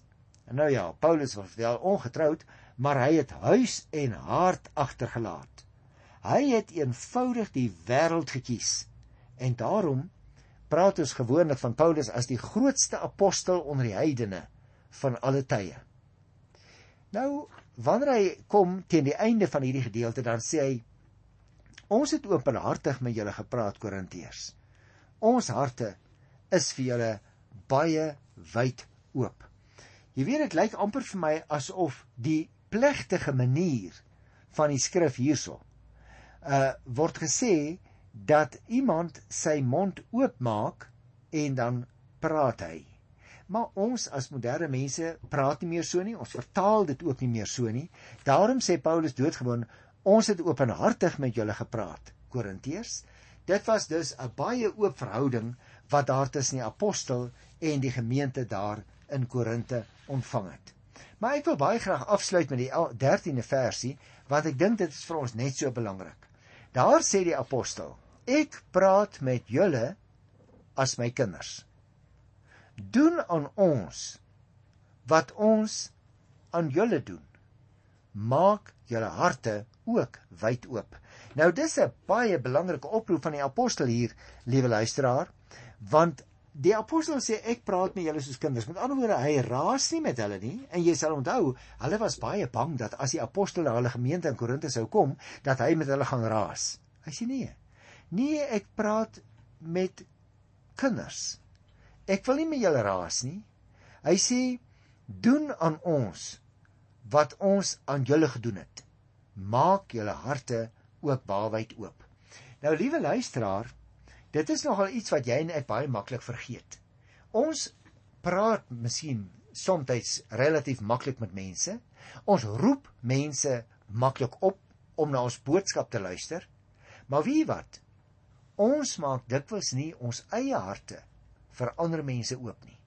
nou 0.53 0.69
ja, 0.69 0.87
Paulus 1.01 1.33
was 1.37 1.55
wel 1.57 1.77
ongetroud, 1.77 2.45
maar 2.77 2.99
hy 3.01 3.15
het 3.19 3.31
huis 3.45 3.83
en 3.93 4.17
hart 4.29 4.69
agtergelaat. 4.73 5.65
Hy 6.25 6.41
het 6.51 6.73
eenvoudig 6.73 7.49
die 7.53 7.69
wêreld 7.85 8.33
gekies. 8.33 8.87
En 9.37 9.57
daarom 9.57 10.07
praat 10.69 10.99
ons 11.01 11.13
gewoonlik 11.17 11.61
van 11.61 11.77
Paulus 11.77 12.09
as 12.09 12.29
die 12.29 12.41
grootste 12.41 13.01
apostel 13.01 13.61
onder 13.61 13.89
die 13.89 13.97
heidene 13.97 14.45
van 15.01 15.17
alle 15.21 15.43
tye. 15.47 15.77
Nou, 17.15 17.47
wanneer 17.75 18.11
hy 18.13 18.25
kom 18.51 18.79
teen 18.91 19.07
die 19.09 19.17
einde 19.27 19.47
van 19.51 19.65
hierdie 19.65 19.85
gedeelte, 19.87 20.23
dan 20.25 20.43
sê 20.43 20.61
hy: 20.63 20.73
Ons 21.95 22.15
het 22.15 22.25
openhartig 22.27 23.01
met 23.05 23.15
julle 23.15 23.33
gepraat, 23.35 23.77
Korintiërs. 23.79 24.49
Ons 25.19 25.51
harte 25.53 25.93
is 26.53 26.71
vir 26.77 26.85
julle 26.85 27.11
baie 27.71 28.07
wyd 28.55 28.85
oop. 29.13 29.45
Jy 30.15 30.25
weet 30.27 30.45
dit 30.45 30.57
lyk 30.57 30.75
amper 30.79 31.05
vir 31.05 31.21
my 31.21 31.35
asof 31.59 32.03
die 32.15 32.49
plegtige 32.73 33.33
manier 33.35 33.95
van 34.57 34.71
die 34.71 34.81
skrif 34.81 35.19
hierso 35.21 35.59
uh 36.45 36.73
word 36.85 37.17
gesê 37.17 37.77
dat 38.13 38.57
iemand 38.67 39.19
sy 39.29 39.59
mond 39.61 39.99
oopmaak 40.13 40.87
en 41.31 41.55
dan 41.55 41.79
praat 42.21 42.61
hy. 42.61 42.77
Maar 43.47 43.67
ons 43.73 44.07
as 44.09 44.31
moderne 44.33 44.67
mense 44.67 45.17
praat 45.29 45.61
nie 45.61 45.69
meer 45.75 45.85
so 45.85 46.03
nie. 46.03 46.15
Ons 46.17 46.33
vertaal 46.33 46.85
dit 46.85 47.03
ook 47.03 47.21
nie 47.21 47.31
meer 47.39 47.49
so 47.49 47.69
nie. 47.71 47.89
Daarom 48.25 48.61
sê 48.63 48.79
Paulus 48.81 49.13
doodgewoon 49.17 49.65
Ons 50.05 50.27
het 50.29 50.41
openhartig 50.45 51.15
met 51.17 51.33
julle 51.33 51.53
gepraat, 51.57 52.11
Korintiërs. 52.29 52.99
Dit 53.49 53.65
was 53.65 53.87
dus 53.87 54.13
'n 54.17 54.31
baie 54.35 54.69
oop 54.77 54.97
verhouding 54.97 55.55
wat 55.89 56.07
daar 56.07 56.29
tussen 56.29 56.57
die 56.57 56.65
apostel 56.65 57.31
en 57.59 57.79
die 57.79 57.91
gemeente 57.91 58.45
daar 58.45 58.83
in 59.09 59.27
Korinte 59.27 59.85
ontvang 60.05 60.51
het. 60.51 60.73
Maar 61.17 61.35
ek 61.35 61.45
wil 61.45 61.55
baie 61.55 61.79
graag 61.79 62.07
afsluit 62.07 62.49
met 62.49 62.59
die 62.59 62.71
13de 62.71 63.43
versie 63.43 63.97
want 64.27 64.45
ek 64.45 64.57
dink 64.59 64.77
dit 64.77 64.89
is 64.89 65.05
vir 65.05 65.17
ons 65.17 65.33
net 65.33 65.57
so 65.57 65.71
belangrik. 65.71 66.29
Daar 66.71 67.01
sê 67.01 67.23
die 67.23 67.37
apostel: 67.37 67.97
Ek 68.25 68.63
praat 68.71 69.21
met 69.21 69.47
julle 69.47 69.95
as 70.75 70.97
my 70.97 71.09
kinders. 71.11 71.65
Doen 72.75 73.21
aan 73.27 73.49
ons 73.55 74.03
wat 75.07 75.31
ons 75.33 75.91
aan 76.49 76.69
julle 76.73 77.01
doen. 77.03 77.23
Maak 78.11 78.73
julle 78.89 79.09
harte 79.19 79.65
ook 79.85 80.19
wyd 80.41 80.65
oop. 80.71 80.95
Nou 81.35 81.51
dis 81.51 81.77
'n 81.79 81.91
baie 82.07 82.39
belangrike 82.39 82.87
oproep 82.87 83.23
van 83.23 83.31
die 83.31 83.43
apostel 83.43 83.85
hier, 83.87 84.15
liewe 84.45 84.67
luisteraar, 84.67 85.31
want 85.79 86.23
die 86.51 86.75
apostel 86.75 87.19
sê 87.19 87.41
ek 87.43 87.63
praat 87.67 87.95
met 87.95 88.05
julle 88.05 88.21
soos 88.21 88.37
kinders. 88.37 88.67
Met 88.67 88.77
ander 88.77 88.97
woorde, 88.97 89.17
hy 89.19 89.41
raas 89.41 89.91
nie 89.91 90.01
met 90.01 90.17
hulle 90.17 90.39
nie 90.39 90.67
en 90.69 90.83
jy 90.83 90.95
sal 90.95 91.15
onthou, 91.15 91.55
hulle 91.83 91.97
was 91.97 92.17
baie 92.17 92.47
bang 92.47 92.77
dat 92.77 92.93
as 92.93 93.11
die 93.11 93.21
apostel 93.21 93.63
na 93.63 93.75
hulle 93.75 93.89
gemeente 93.89 94.27
in 94.31 94.35
Korinthe 94.35 94.69
sou 94.69 94.87
kom, 94.87 95.17
dat 95.43 95.59
hy 95.59 95.75
met 95.75 95.87
hulle 95.87 96.05
gaan 96.05 96.23
raas. 96.23 96.79
Hy 97.05 97.11
sê 97.11 97.27
nee. 97.27 97.55
Nee, 98.09 98.39
ek 98.39 98.65
praat 98.75 99.19
met 99.59 100.05
kinders. 100.75 101.39
Ek 102.05 102.25
wil 102.29 102.37
nie 102.37 102.49
met 102.49 102.61
julle 102.61 102.81
raas 102.85 103.23
nie. 103.25 103.39
Hy 104.05 104.15
sê 104.21 104.41
doen 105.07 105.49
aan 105.57 105.79
ons 105.81 106.25
wat 107.13 107.33
ons 107.41 107.71
aan 107.89 108.05
julle 108.05 108.29
gedoen 108.29 108.59
het. 108.61 108.83
Maak 109.33 109.95
julle 109.97 110.13
harte 110.25 110.67
ook 111.01 111.25
baalwyd 111.25 111.73
oop. 111.81 112.03
Nou 112.61 112.75
liewe 112.77 113.01
luisteraar, 113.01 113.71
dit 114.33 114.49
is 114.49 114.65
nogal 114.65 114.93
iets 114.99 115.13
wat 115.13 115.25
jy 115.29 115.39
en 115.45 115.53
ek 115.57 115.65
baie 115.69 115.89
maklik 115.89 116.21
vergeet. 116.25 116.77
Ons 117.33 117.71
praat 118.25 118.69
miskien 118.69 119.25
soms 119.55 120.21
relatief 120.29 120.81
maklik 120.81 121.19
met 121.23 121.33
mense. 121.33 121.73
Ons 122.25 122.45
roep 122.61 122.89
mense 123.01 123.63
maklik 123.89 124.37
op 124.45 124.61
om 124.95 125.09
na 125.09 125.25
ons 125.25 125.41
boodskap 125.41 125.89
te 125.89 125.99
luister. 125.99 126.45
Maar 127.09 127.25
wie 127.25 127.41
wat? 127.49 127.81
Ons 128.61 128.97
maak 129.01 129.25
dikwels 129.29 129.73
nie 129.73 129.91
ons 129.99 130.21
eie 130.33 130.55
harte 130.55 131.01
vir 131.59 131.73
ander 131.81 132.03
mense 132.03 132.37
oop 132.37 132.65
nie. 132.65 132.79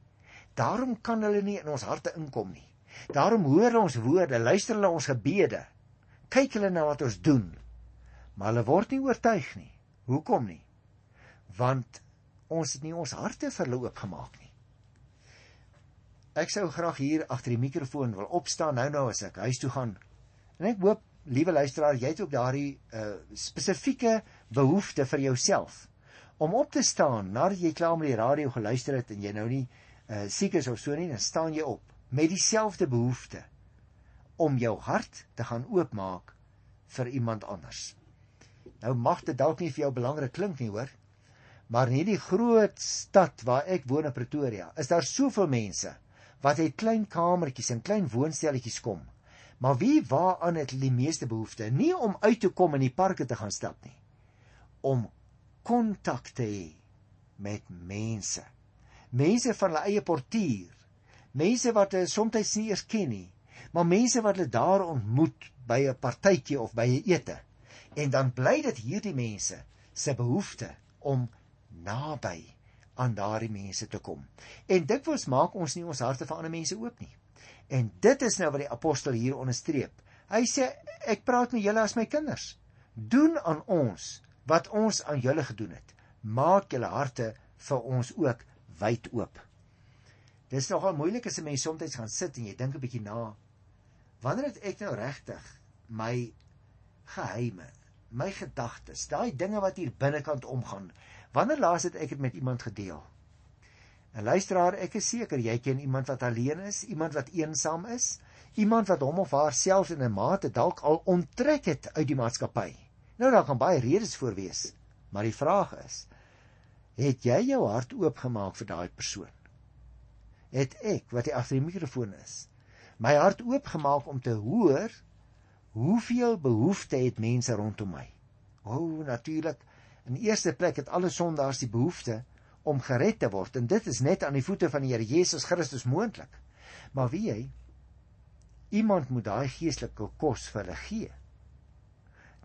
Daarom 0.59 0.96
kan 1.02 1.22
hulle 1.22 1.42
nie 1.42 1.59
in 1.61 1.70
ons 1.70 1.87
harte 1.87 2.12
inkom 2.18 2.50
nie. 2.52 2.66
Daarom 3.14 3.44
hoor 3.46 3.76
ons 3.85 3.98
woorde, 4.02 4.40
luister 4.42 4.76
hulle 4.76 4.90
ons 4.90 5.09
gebede. 5.11 5.62
Kyk 6.33 6.59
hulle 6.59 6.70
na 6.74 6.85
wat 6.88 7.04
ons 7.07 7.20
doen. 7.24 7.46
Maar 8.37 8.52
hulle 8.52 8.66
word 8.66 8.94
nie 8.94 9.00
oortuig 9.04 9.48
nie. 9.59 9.70
Hoekom 10.11 10.48
nie? 10.50 10.61
Want 11.59 12.02
ons 12.48 12.74
het 12.74 12.85
nie 12.85 12.94
ons 12.96 13.14
harte 13.16 13.52
vir 13.54 13.66
hulle 13.66 13.83
oopgemaak 13.87 14.38
nie. 14.40 14.50
Ek 16.38 16.52
sou 16.54 16.68
graag 16.70 16.98
hier 17.02 17.24
agter 17.35 17.54
die 17.54 17.61
mikrofoon 17.61 18.14
wil 18.14 18.28
opstaan 18.38 18.78
nou 18.78 18.87
nou 18.94 19.09
as 19.11 19.24
ek 19.26 19.40
huis 19.42 19.59
toe 19.62 19.70
gaan. 19.74 19.96
En 20.59 20.68
ek 20.70 20.83
hoop, 20.83 21.02
liewe 21.35 21.52
luisteraar, 21.54 21.98
jy 21.98 22.12
het 22.12 22.20
ook 22.22 22.31
daardie 22.33 22.78
uh, 22.94 23.14
spesifieke 23.37 24.20
behoefte 24.54 25.07
vir 25.07 25.26
jouself 25.28 25.87
om 26.38 26.55
op 26.55 26.70
te 26.72 26.83
staan 26.87 27.33
nadat 27.35 27.61
jy 27.61 27.72
klaar 27.74 27.98
met 27.98 28.12
die 28.12 28.18
radio 28.18 28.51
geluister 28.55 28.98
het 29.01 29.11
en 29.14 29.22
jy 29.22 29.33
nou 29.35 29.46
nie 29.51 29.64
uh, 29.66 30.27
siek 30.31 30.55
is 30.61 30.68
of 30.70 30.79
so 30.79 30.94
nie, 30.96 31.09
dan 31.11 31.22
staan 31.22 31.55
jy 31.55 31.66
op 31.66 31.83
met 32.14 32.31
dieselfde 32.31 32.87
behoefte 32.88 33.42
om 34.38 34.57
jou 34.59 34.77
hart 34.87 35.24
te 35.35 35.44
gaan 35.44 35.66
oopmaak 35.74 36.33
vir 36.94 37.11
iemand 37.11 37.44
anders. 37.44 37.92
Nou 38.81 38.94
mag 38.94 39.24
dit 39.27 39.37
dalk 39.37 39.61
nie 39.61 39.72
vir 39.74 39.88
jou 39.88 39.92
belangrik 39.98 40.33
klink 40.33 40.61
nie, 40.62 40.70
hoor. 40.70 40.90
Maar 41.68 41.90
in 41.90 42.01
hierdie 42.01 42.20
groot 42.22 42.79
stad 42.81 43.42
waar 43.44 43.66
ek 43.68 43.88
woon 43.90 44.07
in 44.09 44.14
Pretoria, 44.14 44.70
is 44.79 44.88
daar 44.88 45.05
soveel 45.05 45.51
mense 45.51 45.92
wat 46.40 46.62
uit 46.62 46.77
klein 46.79 47.05
kamertjies 47.11 47.72
en 47.74 47.83
klein 47.83 48.07
woonstelletjies 48.09 48.79
kom. 48.81 49.03
Maar 49.59 49.77
wie 49.81 49.98
waaraan 50.07 50.61
het 50.62 50.72
die 50.81 50.92
meeste 50.94 51.27
behoefte? 51.27 51.66
Nie 51.74 51.96
om 51.96 52.16
uit 52.20 52.40
te 52.40 52.48
kom 52.55 52.79
in 52.79 52.87
die 52.87 52.94
parke 52.94 53.27
te 53.27 53.37
gaan 53.37 53.51
stap 53.51 53.77
nie. 53.85 53.96
Om 54.87 55.09
kontak 55.68 56.33
te 56.33 56.46
hê 56.48 56.68
met 57.44 57.64
mense. 57.68 58.44
Mense 59.11 59.54
van 59.54 59.74
hulle 59.74 59.85
eie 59.90 60.02
portuur, 60.04 60.72
mense 61.37 61.72
wat 61.76 61.96
hulle 61.96 62.09
soms 62.09 62.54
nie 62.57 62.70
eers 62.70 62.85
ken 62.88 63.12
nie, 63.12 63.28
maar 63.76 63.87
mense 63.88 64.22
wat 64.24 64.38
hulle 64.38 64.48
daar 64.52 64.87
ontmoet 64.87 65.50
by 65.68 65.81
'n 65.88 66.00
partytjie 66.00 66.61
of 66.61 66.74
by 66.74 66.87
'n 66.88 67.02
ete. 67.12 67.40
En 67.96 68.11
dan 68.11 68.33
bly 68.33 68.62
dit 68.62 68.78
hierdie 68.78 69.14
mense 69.14 69.64
se 69.92 70.14
behoefte 70.14 70.74
om 70.98 71.28
naby 71.85 72.54
aan 72.94 73.14
daardie 73.14 73.50
mense 73.50 73.87
te 73.87 73.98
kom. 73.98 74.26
En 74.66 74.87
dikwels 74.87 75.26
maak 75.26 75.54
ons 75.54 75.74
nie 75.74 75.85
ons 75.85 76.00
harte 76.00 76.26
vir 76.26 76.37
ander 76.37 76.50
mense 76.50 76.76
oop 76.76 77.00
nie. 77.00 77.14
En 77.68 77.92
dit 78.00 78.22
is 78.22 78.38
nou 78.38 78.50
wat 78.50 78.61
die 78.61 78.70
apostel 78.70 79.12
hier 79.12 79.37
onderstreep. 79.37 79.92
Hy 80.28 80.42
sê 80.44 80.72
ek 81.07 81.24
praat 81.24 81.52
met 81.52 81.62
julle 81.62 81.81
as 81.81 81.96
my 81.96 82.07
kinders. 82.07 82.59
Doen 82.94 83.38
aan 83.38 83.62
ons 83.66 84.22
wat 84.48 84.68
ons 84.68 85.02
aan 85.04 85.20
julle 85.20 85.44
gedoen 85.44 85.76
het. 85.76 85.94
Maak 86.20 86.72
julle 86.72 86.88
harte 86.92 87.32
vir 87.68 87.84
ons 87.96 88.12
ook 88.16 88.44
wyd 88.80 89.11
oop. 89.12 89.40
Dit 90.48 90.62
is 90.62 90.70
nogal 90.72 90.96
moeilik 90.96 91.26
as 91.26 91.38
'n 91.38 91.44
mens 91.44 91.62
soms 91.62 91.94
gaan 91.94 92.08
sit 92.08 92.37
en 92.38 92.46
jy 92.46 92.54
dink 92.56 92.74
'n 92.74 92.80
bietjie 92.80 93.02
na. 93.02 93.37
Wanneer 94.20 94.44
het 94.44 94.62
ek 94.62 94.80
nou 94.80 94.94
regtig 94.94 95.44
my 95.87 96.32
geheime, 97.04 97.66
my 98.11 98.30
gedagtes, 98.32 99.06
daai 99.08 99.37
dinge 99.37 99.61
wat 99.61 99.76
hier 99.76 99.92
binnekant 99.98 100.44
omgaan, 100.44 100.90
wanneer 101.32 101.58
laas 101.58 101.82
het 101.82 101.94
ek 101.94 102.08
dit 102.08 102.18
met 102.18 102.34
iemand 102.34 102.62
gedeel? 102.62 103.02
En 104.12 104.24
luisteraar, 104.24 104.74
ek 104.74 104.94
is 104.94 105.08
seker 105.08 105.38
jy 105.38 105.58
ken 105.58 105.80
iemand 105.80 106.06
wat 106.06 106.22
alleen 106.22 106.61
is, 106.61 106.82
iemand 106.84 107.14
wat 107.14 107.28
eensaam 107.28 107.87
is, 107.87 108.18
iemand 108.54 108.88
wat 108.88 109.00
hom 109.00 109.18
of 109.18 109.30
haarself 109.30 109.90
in 109.90 110.02
'n 110.02 110.12
mate 110.12 110.50
dalk 110.50 110.80
al 110.80 111.02
onttrek 111.04 111.64
het 111.64 111.92
uit 111.92 112.06
die 112.06 112.16
maatskappy. 112.16 112.88
Nou 113.18 113.33
daar 113.35 113.44
kan 113.44 113.59
baie 113.59 113.81
redes 113.83 114.16
voor 114.16 114.35
wees, 114.35 114.72
maar 115.11 115.26
die 115.26 115.35
vraag 115.35 115.74
is, 115.85 116.04
het 116.98 117.26
jy 117.26 117.40
jou 117.50 117.64
hart 117.66 117.94
oopgemaak 117.94 118.57
vir 118.59 118.70
daai 118.70 118.88
persoon? 118.88 119.35
het 120.54 120.78
ek 120.81 121.11
wat 121.12 121.28
hier 121.28 121.37
agter 121.37 121.59
die 121.59 121.66
mikrofoon 121.66 122.14
is 122.16 122.46
my 123.04 123.14
hart 123.18 123.42
oopgemaak 123.44 124.09
om 124.11 124.20
te 124.24 124.35
hoor 124.40 124.94
hoeveel 125.76 126.38
behoeftes 126.42 127.04
het 127.04 127.20
mense 127.22 127.54
rondom 127.54 127.92
my. 127.94 128.07
O, 128.64 128.78
oh, 128.78 129.04
natuurlik. 129.07 129.61
In 130.09 130.16
eerste 130.16 130.50
plek 130.57 130.81
het 130.81 130.88
alle 130.88 131.11
sondaars 131.12 131.61
die 131.62 131.68
behoefte 131.70 132.24
om 132.66 132.81
gered 132.83 133.20
te 133.22 133.28
word 133.31 133.61
en 133.61 133.68
dit 133.70 133.87
is 133.87 134.00
net 134.02 134.24
aan 134.26 134.35
die 134.35 134.42
voete 134.42 134.70
van 134.72 134.83
die 134.83 134.90
Here 134.90 135.07
Jesus 135.07 135.46
Christus 135.46 135.85
moontlik. 135.87 136.33
Maar 136.92 137.12
wie 137.12 137.31
hy 137.31 137.42
iemand 138.74 139.12
moet 139.14 139.28
daai 139.28 139.48
geestelike 139.52 140.09
kos 140.18 140.48
vir 140.50 140.64
hulle 140.64 140.81
gee. 140.88 141.12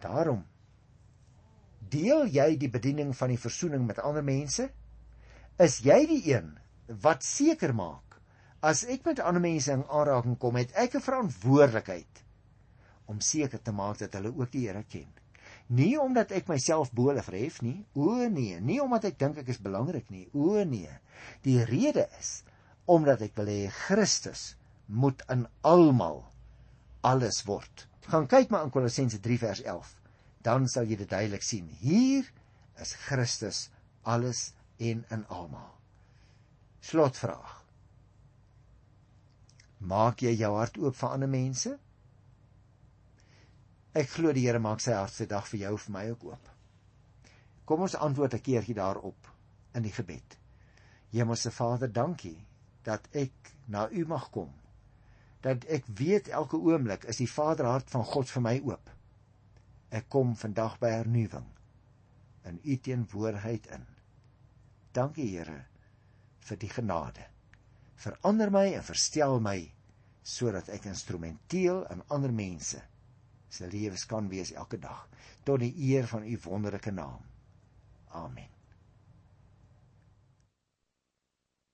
Daarom 0.04 0.44
deel 1.94 2.26
jy 2.34 2.50
die 2.58 2.72
bediening 2.74 3.14
van 3.18 3.34
die 3.34 3.42
verzoening 3.42 3.86
met 3.88 4.02
ander 4.02 4.26
mense? 4.26 4.70
Is 5.62 5.80
jy 5.86 6.00
die 6.10 6.22
een 6.34 6.54
wat 7.06 7.24
seker 7.24 7.74
maak 7.78 8.20
as 8.64 8.86
ek 8.88 9.04
met 9.06 9.20
ander 9.20 9.44
mense 9.44 9.72
in 9.76 9.84
aanraking 9.92 10.38
kom, 10.40 10.56
het 10.56 10.72
ek 10.80 10.96
'n 10.96 11.08
verantwoordelikheid 11.08 12.24
om 13.12 13.20
seker 13.20 13.62
te 13.62 13.72
maak 13.76 14.00
dat 14.00 14.14
hulle 14.14 14.32
ook 14.32 14.52
die 14.52 14.68
Here 14.68 14.84
ken. 14.88 15.10
Nie 15.68 16.00
omdat 16.00 16.32
ek 16.32 16.48
myself 16.48 16.92
bo 16.92 17.10
hulle 17.12 17.24
verhef 17.24 17.62
nie, 17.62 17.86
o 17.94 18.28
nee, 18.30 18.60
nie 18.60 18.80
omdat 18.82 19.06
ek 19.12 19.20
dink 19.20 19.38
ek 19.38 19.48
is 19.48 19.62
belangrik 19.64 20.10
nie, 20.10 20.30
o 20.34 20.64
nee. 20.64 20.92
Die 21.44 21.64
rede 21.64 22.08
is 22.20 22.44
omdat 22.86 23.22
ek 23.22 23.36
wil 23.36 23.52
hê 23.52 23.70
Christus 23.70 24.56
moet 24.88 25.24
in 25.30 25.48
almal 25.62 26.24
alles 27.02 27.44
word. 27.48 27.88
Gaan 28.08 28.28
kyk 28.28 28.50
maar 28.50 28.64
in 28.64 28.72
Kolossense 28.72 29.20
3 29.20 29.38
vers 29.40 29.62
11. 29.64 30.03
Dan 30.44 30.68
sal 30.68 30.90
jy 30.90 30.98
dit 31.00 31.10
duidelik 31.10 31.44
sien. 31.46 31.70
Hier 31.80 32.28
is 32.82 32.94
Christus 33.06 33.70
alles 34.04 34.52
en 34.78 35.06
in 35.10 35.26
almal. 35.28 35.72
Slotvraag. 36.84 37.60
Maak 39.84 40.24
jy 40.24 40.34
jou 40.40 40.52
hart 40.56 40.78
oop 40.80 40.96
vir 40.96 41.16
ander 41.16 41.32
mense? 41.32 41.74
Ek 43.94 44.10
glo 44.16 44.32
die 44.34 44.46
Here 44.48 44.60
maak 44.64 44.82
sy 44.82 44.96
hart 44.96 45.16
vandag 45.16 45.48
vir 45.52 45.60
jou 45.66 45.74
of 45.78 45.88
vir 45.88 45.96
my 45.96 46.04
ook 46.12 46.24
oop. 46.32 46.50
Kom 47.66 47.84
ons 47.86 47.96
antwoord 47.96 48.34
'n 48.34 48.46
keertjie 48.48 48.76
daarop 48.76 49.30
in 49.76 49.84
die 49.84 49.92
gebed. 49.92 50.38
Hemelse 51.12 51.52
Vader, 51.52 51.92
dankie 51.94 52.46
dat 52.84 53.08
ek 53.12 53.54
na 53.68 53.88
U 53.90 54.06
mag 54.06 54.30
kom. 54.30 54.52
Dat 55.42 55.66
ek 55.66 55.86
weet 55.88 56.28
elke 56.28 56.58
oomblik 56.58 57.04
is 57.04 57.18
die 57.18 57.30
Vaderhart 57.30 57.90
van 57.90 58.04
God 58.04 58.30
vir 58.30 58.42
my 58.42 58.60
oop. 58.64 58.93
Ek 59.94 60.10
kom 60.10 60.34
vandag 60.36 60.80
by 60.82 60.90
hernuwing 60.90 61.46
in 62.50 62.58
U 62.64 62.78
teenwoordigheid 62.82 63.70
in. 63.76 63.86
Dankie 64.94 65.30
Here 65.36 65.60
vir 66.44 66.60
die 66.60 66.70
genade. 66.70 67.28
Verander 67.96 68.52
my 68.52 68.66
en 68.74 68.84
verstel 68.84 69.40
my 69.40 69.60
sodat 70.24 70.72
ek 70.74 70.88
instrumenteel 70.90 71.84
aan 71.92 72.04
ander 72.16 72.34
mense 72.34 72.82
se 73.54 73.68
lewens 73.70 74.06
kan 74.10 74.30
wees 74.32 74.54
elke 74.58 74.80
dag 74.82 75.06
tot 75.46 75.62
die 75.62 75.74
eer 75.92 76.08
van 76.10 76.26
u 76.26 76.38
wonderlike 76.48 76.92
naam. 76.92 77.22